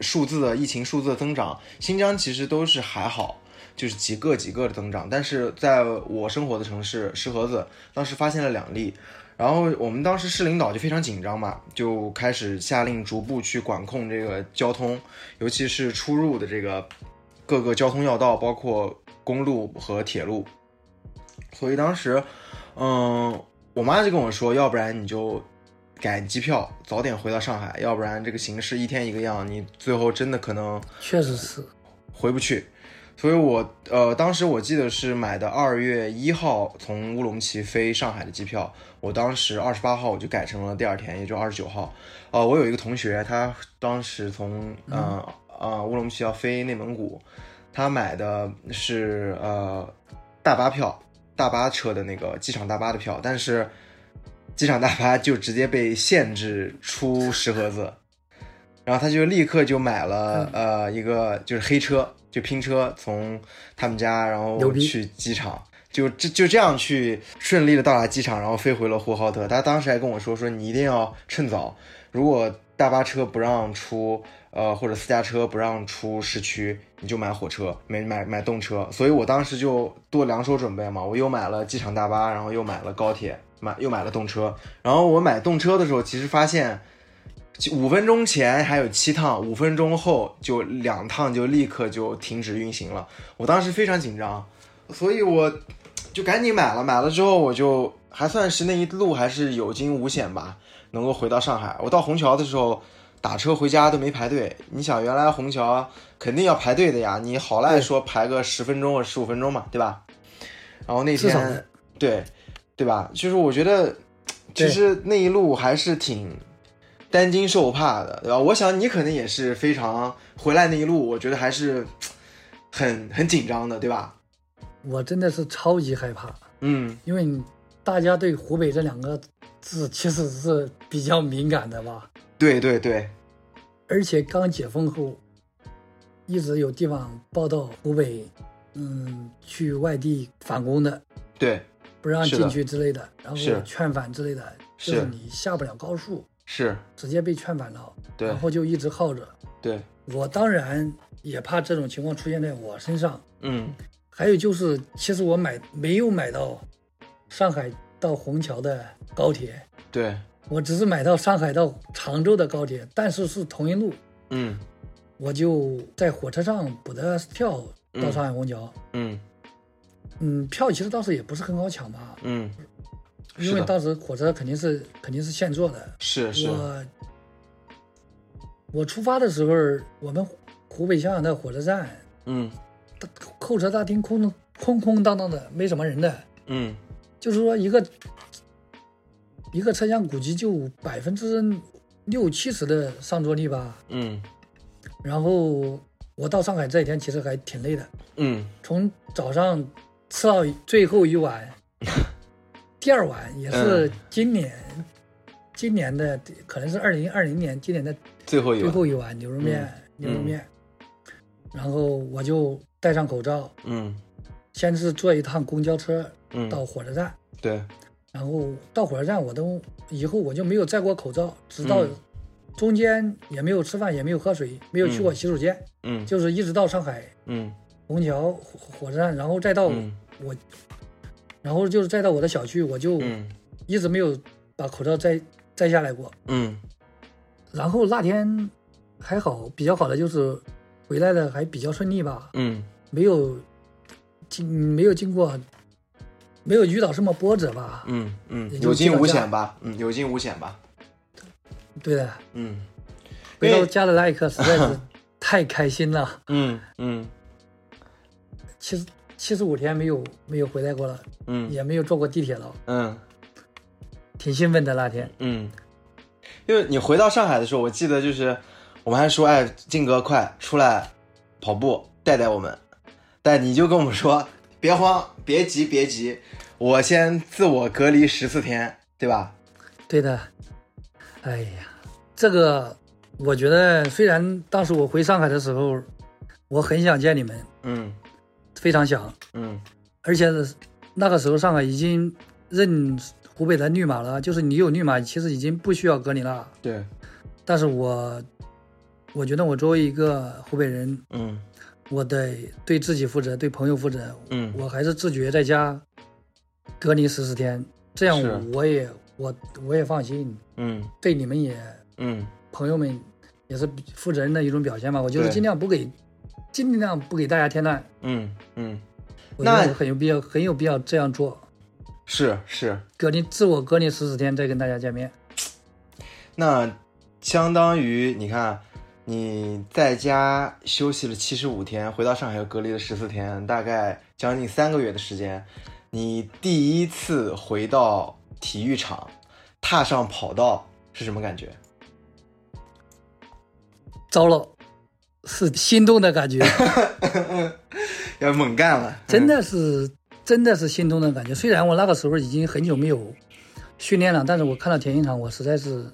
[0.00, 3.38] 数字的疫情数字的增长，新疆其实都是还好，
[3.76, 5.06] 就是几个几个的增长。
[5.10, 8.94] 但是在我生活的城市石河子，当时发现了两例，
[9.36, 14.98] 然后我们当时市领导就非常紧张嘛，就开始下令逐步去管控这个交通，
[15.38, 16.88] 尤其是出入的这个
[17.44, 20.46] 各个交通要道，包括公路和铁路。
[21.52, 22.22] 所以当时，
[22.76, 23.38] 嗯，
[23.78, 25.40] 我妈就跟我说，要不然你就
[26.00, 31.64] 改机票，早点回到上海，要不然这个形势一天一个样，你最后真的可能确实是
[32.12, 32.66] 回不去。
[33.16, 41.94] 所以我呃，当时我记得是买的二月一号从乌鲁木齐飞上海的机票，我当时二十八号我就改成了第二天，也就二十九号。
[42.32, 45.24] 呃，我有一个同学，他当时从呃
[45.56, 47.22] 呃乌鲁木齐要飞内蒙古，
[47.72, 49.88] 他买的是呃
[50.42, 51.00] 大巴票。
[51.38, 53.66] 大巴车的那个机场大巴的票，但是
[54.56, 57.94] 机场大巴就直接被限制出石河子，
[58.84, 63.40] 然后他就立刻就买了呃一个就是黑车，就拼车从
[63.76, 65.62] 他们家然后去机场，
[65.92, 69.46] 就这就这样去顺利的到达机场，然后飞回了呼和浩特。
[69.46, 71.76] 他当时还跟我说说你一定要趁早，
[72.10, 74.22] 如果大巴车不让出。
[74.50, 78.88] 呃，或者私家车不让出市区，你就买火车，买买买动车。
[78.90, 84.54] 所以我当时就多两手准备嘛，我又买了机场大巴，然后又买了高铁，买又买了动车。
[84.82, 86.80] 然后我买动车的时候，其实发现
[87.72, 93.06] 五分钟前还有七趟，五分钟后就两趟就立刻就停止运行了。
[93.36, 94.44] 我当时非常紧张，
[94.88, 95.52] 所以我
[96.14, 96.82] 就赶紧买了。
[96.82, 100.56] 买了之后，我就还算是那一路还是有惊无险吧，
[100.92, 101.76] 能够回到上海。
[101.82, 102.82] 我到虹桥的时候。
[103.20, 105.88] 打车回家都没排队，你想原来虹桥
[106.18, 110.02] 肯定要排队的呀，你好赖说排个十分钟或十五分钟嘛，对吧？
[110.86, 111.64] 然后那天
[111.98, 112.24] 对
[112.76, 113.10] 对吧？
[113.12, 113.94] 就是我觉得
[114.54, 116.34] 其实那一路还是挺
[117.10, 118.38] 担惊受怕的，对吧？
[118.38, 121.84] 我想你可能也是非常回来那一路，我觉得还是
[122.70, 124.14] 很很紧张的，对吧？
[124.84, 127.28] 我真的是超级害怕，嗯，因为
[127.82, 129.20] 大家对湖北这两个
[129.60, 132.08] 字其实是比较敏感的吧。
[132.38, 133.10] 对对对，
[133.88, 135.18] 而且刚解封后，
[136.26, 138.24] 一直有地方报道湖北，
[138.74, 141.02] 嗯，去外地返工的，
[141.36, 141.60] 对，
[142.00, 149.28] 不让进去之类的，然后劝返之类的，就是你下不了高速，是直接被劝返了，对，然后就一直耗着。
[149.60, 153.20] 对，我当然也怕这种情况出现在我身上。
[153.40, 153.74] 嗯，
[154.10, 156.60] 还有就是，其实我买没有买到
[157.28, 157.68] 上海
[157.98, 159.60] 到虹桥的高铁。
[159.90, 160.16] 对。
[160.48, 163.92] 我只是买到上海到常州的高铁，但是是同一路。
[164.30, 164.58] 嗯，
[165.18, 168.72] 我就在火车上补的票到上海虹桥。
[168.94, 169.20] 嗯，
[170.20, 172.16] 嗯，票其实当时也不是很好抢吧。
[172.22, 172.50] 嗯，
[173.38, 175.94] 因为当时火车肯定是肯定是现坐的。
[175.98, 176.48] 是是。
[176.48, 176.84] 我
[178.72, 180.26] 我出发的时候，我们
[180.68, 181.88] 湖北襄阳的火车站，
[182.24, 182.50] 嗯，
[183.38, 186.14] 候车大厅空空空荡荡的，没什么人的。
[186.46, 186.74] 嗯，
[187.20, 187.84] 就是说一个。
[189.52, 191.42] 一个车厢估计就百分之
[192.06, 193.76] 六七十的上座率吧。
[193.88, 194.20] 嗯。
[195.02, 195.78] 然后
[196.14, 197.86] 我到上海这一天其实还挺累的。
[198.16, 198.46] 嗯。
[198.62, 199.64] 从早上
[200.10, 201.48] 吃到最后一碗，
[202.80, 204.52] 第二碗也是今年
[205.54, 207.94] 今年的，可能是二零二零年今年的
[208.26, 210.46] 最后一最后一碗牛肉面牛肉面。
[211.54, 213.50] 然后我就戴上口罩。
[213.64, 213.94] 嗯。
[214.52, 216.04] 先是坐一趟公交车
[216.50, 217.14] 到火车站。
[217.40, 217.62] 对。
[218.18, 221.86] 然后到火车站，我都以后我就没有摘过口罩，直到
[222.56, 227.48] 中间也没有吃饭，也没有喝水，没有去过洗手间，嗯，就是一直到上海，嗯，
[227.86, 230.34] 虹桥火火车站，然后再到我，
[231.42, 233.00] 然后就是再到我的小区，我就
[233.66, 234.18] 一直没有
[234.56, 235.20] 把口罩摘
[235.54, 236.58] 摘下来过，嗯，
[237.52, 238.50] 然后那天
[238.98, 240.36] 还好，比较好的就是
[240.88, 243.38] 回来的还比较顺利吧，嗯，没有
[244.28, 245.38] 经没有经过。
[246.48, 247.84] 没有遇到什么波折吧？
[247.88, 249.54] 嗯嗯，有惊无险吧？
[249.60, 250.58] 嗯，有惊无险吧？
[251.82, 252.58] 对的，嗯。
[253.38, 254.80] 回到家的那一刻实在是
[255.20, 256.20] 太开心了。
[256.28, 257.06] 嗯嗯。
[258.58, 258.86] 七十
[259.18, 262.98] 七十五天没有没有回来过了，嗯，也没有坐过地铁了，嗯，
[264.16, 265.10] 挺兴奋的那天。
[265.18, 265.50] 嗯，
[266.46, 268.34] 因为你回到上海的时候，我记得就是
[268.84, 270.90] 我们还说，哎，静哥快出来
[271.42, 272.58] 跑步带带我们，
[273.20, 274.26] 但你就跟我们说。
[274.60, 276.18] 别慌，别急，别急，
[276.58, 279.32] 我先自我隔离十四天，对吧？
[279.88, 280.18] 对的。
[281.22, 281.68] 哎呀，
[282.16, 282.76] 这个
[283.18, 285.80] 我觉得，虽然当时我回上海的时候，
[286.48, 287.92] 我很想见你们，嗯，
[288.54, 289.60] 非常想，嗯，
[290.02, 290.30] 而且
[290.94, 292.14] 那个时候上海已经
[292.48, 292.98] 认
[293.34, 296.48] 湖北的绿码了，就是你有绿码，其实已经不需要隔离了。
[296.60, 296.84] 对。
[297.44, 298.22] 但是我，
[299.12, 301.38] 我觉得我作为一个湖北人，嗯，
[301.88, 304.14] 我得对自己负责，对朋友负责。
[304.30, 305.80] 嗯我还是自觉在家
[306.78, 307.64] 隔离十四天，
[307.94, 309.34] 这样我我也我
[309.64, 311.56] 我也放心，嗯对你们也
[311.96, 312.98] 嗯朋友们
[313.46, 315.00] 也是负责任的一种表现吧。
[315.00, 315.88] 我就是尽量不给
[316.52, 318.80] 尽量不给大家添乱，嗯嗯，
[319.36, 321.38] 我觉那得很有必要很有必要这样做。
[322.04, 325.10] 是是，隔离自我隔离十四天再跟大家见面，
[326.36, 326.70] 那
[327.20, 328.60] 相当于你看
[329.10, 335.42] 你在家休息了七十五天，回到上海又隔离了十四天，大概将近三个月的时间，
[335.88, 339.08] 你第一次回到体育场，
[339.62, 341.50] 踏上跑道是什么感觉？
[344.10, 344.46] 糟了，
[345.24, 346.46] 是心动的感觉，
[348.20, 349.90] 要猛干了，真的是
[350.22, 351.34] 真的是心动的感觉。
[351.34, 353.14] 虽然我那个时候已经很久没有
[353.78, 355.90] 训练了，但是我看到田径场，我实在是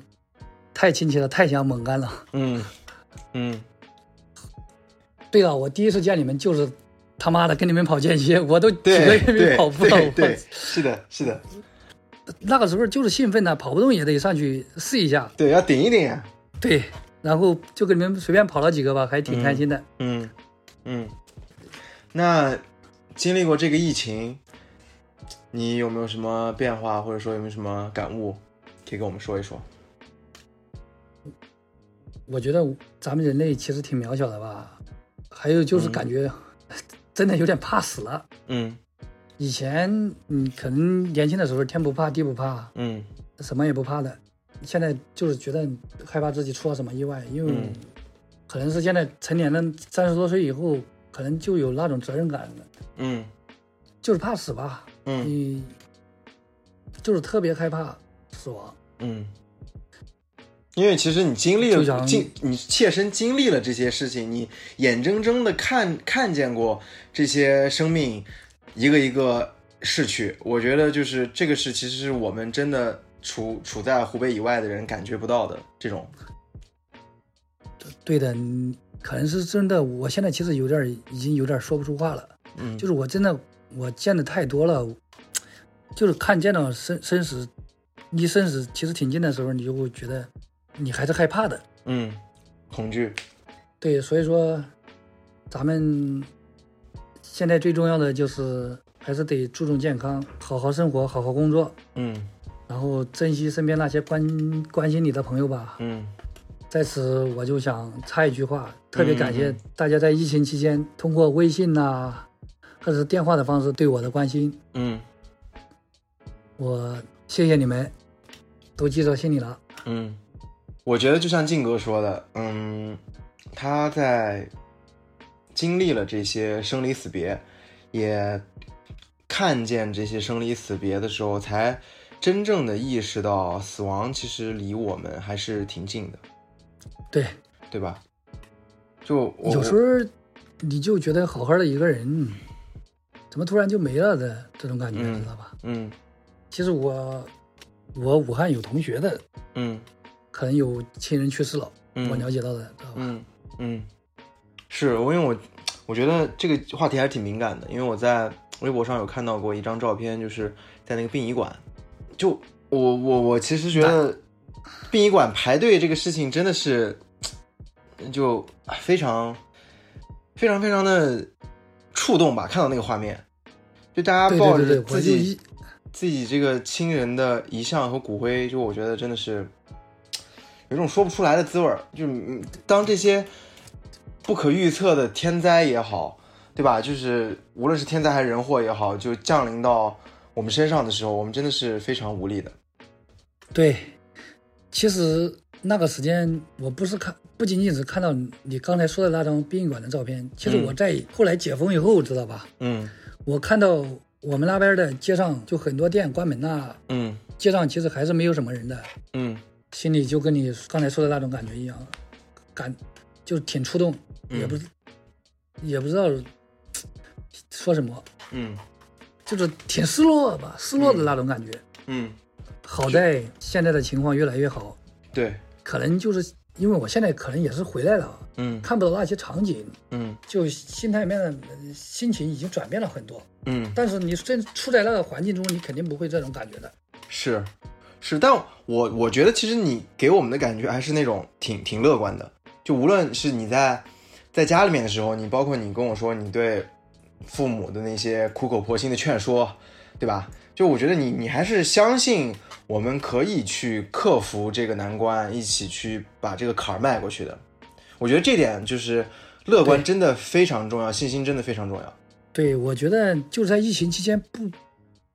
[0.74, 2.12] 太亲切了，太想猛干了。
[2.32, 2.60] 嗯
[3.32, 3.60] 嗯
[5.30, 6.70] 对了，我第一次见你们就是
[7.18, 10.10] 他妈的跟你们跑间歇，我都几对个月没跑步了。
[10.12, 11.40] 对是的，是的，
[12.38, 15.30] 那个时候就是兴奋呐、跑不动也得上去试一下。
[15.36, 16.24] 对，要顶一顶啊。
[16.60, 16.82] 对，
[17.20, 19.82] 然后就跟你们随便跑了几个吧，还挺开心的。
[19.98, 20.30] 嗯
[20.84, 21.08] 嗯，
[22.12, 22.56] 那
[23.16, 24.38] 经历过这个疫情，
[25.50, 28.36] 你有没有什么变化，或者说有没有什么感悟，
[28.88, 29.60] 可以跟我们说一说？
[32.26, 32.66] 我觉得
[33.00, 34.78] 咱们人类其实挺渺小的吧。
[35.30, 36.30] 还有就是感觉
[37.12, 38.24] 真的有点怕死了。
[38.48, 38.76] 嗯
[39.36, 39.90] 以前
[40.28, 43.04] 嗯，可能年轻的时候天不怕地不怕，嗯
[43.40, 44.16] 什么也不怕的。
[44.62, 45.68] 现在就是觉得
[46.04, 47.72] 害怕自己出了什么意外，因为嗯
[48.46, 49.60] 可能是现在成年了
[49.90, 50.78] 三十多岁以后，
[51.10, 52.66] 可能就有那种责任感了，
[52.98, 53.24] 嗯
[54.00, 54.86] 就是怕死吧。
[55.06, 55.62] 嗯你
[57.02, 57.94] 就是特别害怕
[58.30, 58.74] 死亡。
[59.00, 59.26] 嗯，
[60.74, 64.48] 因为其实你经历了经，你切身经历了这些事情，你
[64.78, 66.80] 眼睁睁的看看见过
[67.12, 68.24] 这些生命
[68.74, 70.36] 一个一个逝去。
[70.40, 76.06] 我觉得就是这个是其实是我们真的处处在湖北以外的人感觉不到的这种。
[78.02, 79.82] 对的，嗯可能是真的。
[79.82, 83.38] 我现在其实有点已经有点说不出话了，嗯，就是我真的
[83.76, 84.86] 我见的太多了，
[85.94, 87.46] 就是看见到生生死
[88.10, 90.26] 离生死其实挺近的时候，你就会觉得
[90.76, 91.60] 你还是害怕的。
[91.84, 92.12] 嗯，
[92.72, 93.12] 恐惧。
[93.78, 94.62] 对，所以说
[95.50, 96.22] 咱们
[97.22, 102.28] 现在最重要的就是还是得注重健康，好好生活，好好工作，嗯
[102.66, 105.76] 然后珍惜身边那些关关心你的朋友吧。
[105.80, 106.06] 嗯
[106.68, 112.26] 在此，我就想插一句话，特别感谢嗯大家在疫情期间通过微信呐、
[112.82, 114.98] 或者是电话的方式对我的关心，嗯
[116.56, 116.96] 我
[117.28, 117.88] 谢谢你们，
[118.74, 119.58] 都记在心里了。
[119.84, 120.16] 嗯，
[120.84, 122.96] 我觉得就像静哥说的，嗯，
[123.54, 124.46] 他在
[125.54, 127.40] 经历了这些生离死别，
[127.90, 128.40] 也
[129.26, 131.80] 看见这些生离死别的时候，才
[132.20, 136.18] 真正的意识到死亡其实离我们还是挺近的，
[137.10, 137.26] 对，
[137.70, 137.98] 对吧？
[139.02, 140.06] 就我有时候
[140.60, 142.28] 你就觉得好好的一个人，
[143.30, 145.52] 怎么突然就没了的这种感觉，嗯知道吧？
[145.62, 145.90] 嗯
[146.50, 147.26] 其实我
[147.94, 149.20] 我武汉有同学的，
[149.54, 149.80] 嗯
[150.34, 152.94] 可能有亲人去世了，嗯，我了解到的，知道吧？
[152.96, 153.24] 嗯
[153.60, 153.80] 嗯，
[154.68, 155.36] 是我因为我
[155.86, 158.28] 我觉得这个话题还是挺敏感的，因为我在
[158.58, 160.52] 微博上有看到过一张照片，就是
[160.84, 161.54] 在那个殡仪馆，
[162.16, 162.30] 就
[162.68, 164.18] 我我我其实觉得
[164.90, 166.98] 殡仪馆排队这个事情真的是
[168.10, 168.44] 就
[168.80, 169.32] 非常
[170.34, 171.24] 非常非常的
[171.92, 173.24] 触动吧，看到那个画面，
[173.94, 175.38] 就大家抱着自己
[175.92, 179.48] 自己这个亲人的遗像和骨灰，就我觉得真的是
[180.74, 181.78] 有种说不出来的滋味儿。
[181.94, 183.24] 就嗯当这些
[184.24, 186.18] 不可预测的天灾也好，
[186.52, 186.80] 对吧？
[186.80, 189.96] 就是无论是天灾还是人祸也好，就降临到
[190.34, 192.50] 我们身上的时候，我们真的是非常无力的。
[193.52, 193.76] 对，
[194.72, 198.12] 其实那个时间我不是看，不仅仅是看到
[198.42, 202.46] 你刚才说的那张殡仪馆的照片，其实嗯我在后来解封以后，知道吧？
[202.58, 202.90] 嗯
[203.24, 203.84] 我看到
[204.20, 208.80] 我们那边的街上就很多店关门呐、嗯街上其实还是没有什么人的，
[209.12, 209.36] 嗯
[209.74, 211.76] 心里就跟你刚才说的那种感觉一样，
[212.54, 212.74] 感
[213.24, 213.92] 就挺触动，
[214.28, 214.38] 嗯。
[214.38, 214.66] 也不是
[215.62, 216.08] 也不知道
[217.50, 218.56] 说什么，嗯。
[219.24, 221.50] 就是挺失落吧，失落的那种感觉。
[221.86, 222.12] 嗯，
[222.64, 224.76] 好在现在的情况越来越好，
[225.12, 228.60] 对，可能就是因为我现在可能也是回来了，嗯。
[228.60, 230.16] 看不到那些场景，嗯。
[230.28, 233.20] 就心态面的呃心情已经转变了很多。
[233.46, 236.72] 嗯，但是你真处在那个环境中，你肯定不会这种感觉的。
[237.08, 237.42] 是
[238.06, 238.30] 是，但
[238.66, 242.30] 我我觉得其实你给我们的感觉还是那种挺挺乐观的，
[242.62, 243.82] 就无论是你在
[244.30, 246.62] 在家里面的时候，你包括你跟我说你对
[247.24, 249.50] 父母的那些苦口婆心的劝说，
[249.98, 250.28] 对吧？
[250.54, 252.34] 就我觉得你你还是相信
[252.66, 257.38] 我们可以去克服这个难关，一起去把这个坎儿迈过去的。
[257.98, 259.02] 我觉得这点就是
[259.46, 261.96] 乐观真的非常重要，信心真的非常重要。
[262.34, 264.50] 对，我觉得就是在疫情期间，不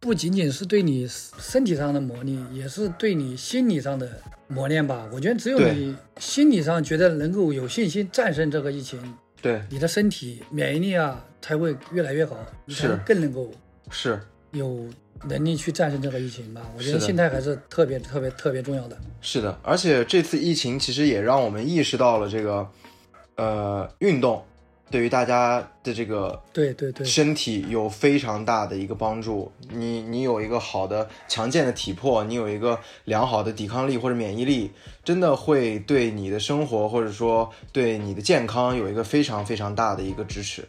[0.02, 4.10] 不仅仅是对你身体上的磨砺，也是对你心理上的
[4.47, 5.06] 磨练吧。
[5.12, 8.97] 我觉得只有你心理上觉得能够有信心战胜这个疫情，
[9.41, 13.52] 对，你的身体免疫力啊才会越来越好，你才是能更能够
[13.91, 14.18] 是。
[14.52, 14.88] 有
[15.26, 16.62] 能力去战胜这个疫情吧。
[16.76, 18.97] 我觉得心态还是特别特别特别重要的。
[19.22, 22.68] 是的，而且这次疫情其实也让我们意识到了这个，
[23.36, 24.43] 呃，运动
[24.90, 29.52] 对于大家的这个对对对，身体有非常大的一个帮助。
[29.70, 34.72] 你你有一个好的强健的体魄，你有一个良好的抵抗力或者免疫力，
[35.04, 40.68] 真的会对你的生活或者说对你的健康有一个非常非常大的一个支持。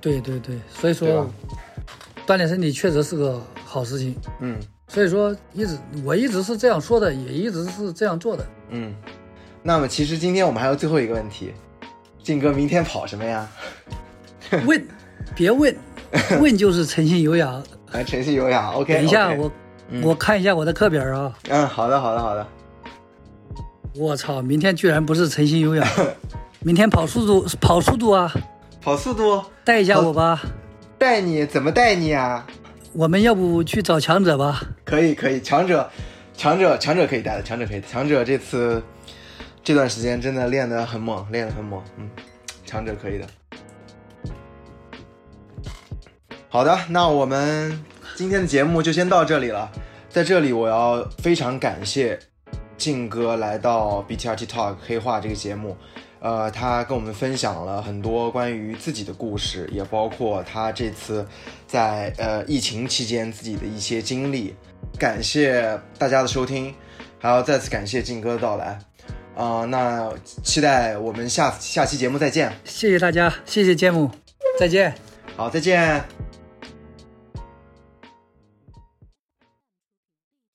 [0.00, 1.30] 对对对，所以说
[2.26, 4.14] 锻炼身体确实是个好事情。
[4.40, 8.46] 嗯所以说，一直我一直是这样说的，也一直是这样做的。
[8.68, 8.94] 嗯。
[9.62, 11.52] 那么其实今天我们还有最后一个问题，
[12.24, 13.46] 靖哥明天跑什么呀？
[14.66, 14.84] 问，
[15.36, 15.74] 别问，
[16.40, 17.62] 问就是诚信有氧。
[17.92, 18.94] 来，诚信有氧，OK。
[18.94, 19.52] 等一下我
[19.90, 21.32] 嗯我看一下我的课表啊。
[21.50, 22.44] 嗯，好的，好的，好的。
[23.94, 25.86] 我操，明天居然不是诚信有氧，
[26.60, 28.32] 明天跑速度跑速度啊，
[28.80, 30.40] 跑速度，带一下我吧。
[30.98, 32.44] 带你怎么带你啊？
[32.94, 34.62] 我们要不去找强者吧？
[34.84, 35.88] 可以，可以，强者，
[36.36, 38.82] 强者，强者可以带的，强者可以的，强者这次
[39.64, 42.10] 这段时间真的练得很猛，练得很猛，嗯，
[42.66, 43.26] 强者可以的。
[46.50, 47.82] 好的，那我们
[48.14, 49.72] 今天的节目就先到这里了。
[50.10, 52.18] 在这里，我要非常感谢
[52.76, 55.74] 靖哥来到 BTRT Talk 黑化这个节目。
[56.20, 61.26] 呃，他跟我们分享了很多关于自己的故事，也包括他这次
[61.66, 64.54] 在呃疫情期间自己的一些经历。
[64.98, 66.72] 感谢大家的收听，
[67.18, 68.78] 还要再次感谢靖哥的到来。
[69.36, 70.12] 啊、那
[70.42, 72.52] 期待我们下下期节目再见。
[72.64, 74.10] 谢谢大家，谢谢节目，
[74.58, 74.94] 再见。
[75.36, 76.04] 好，再见。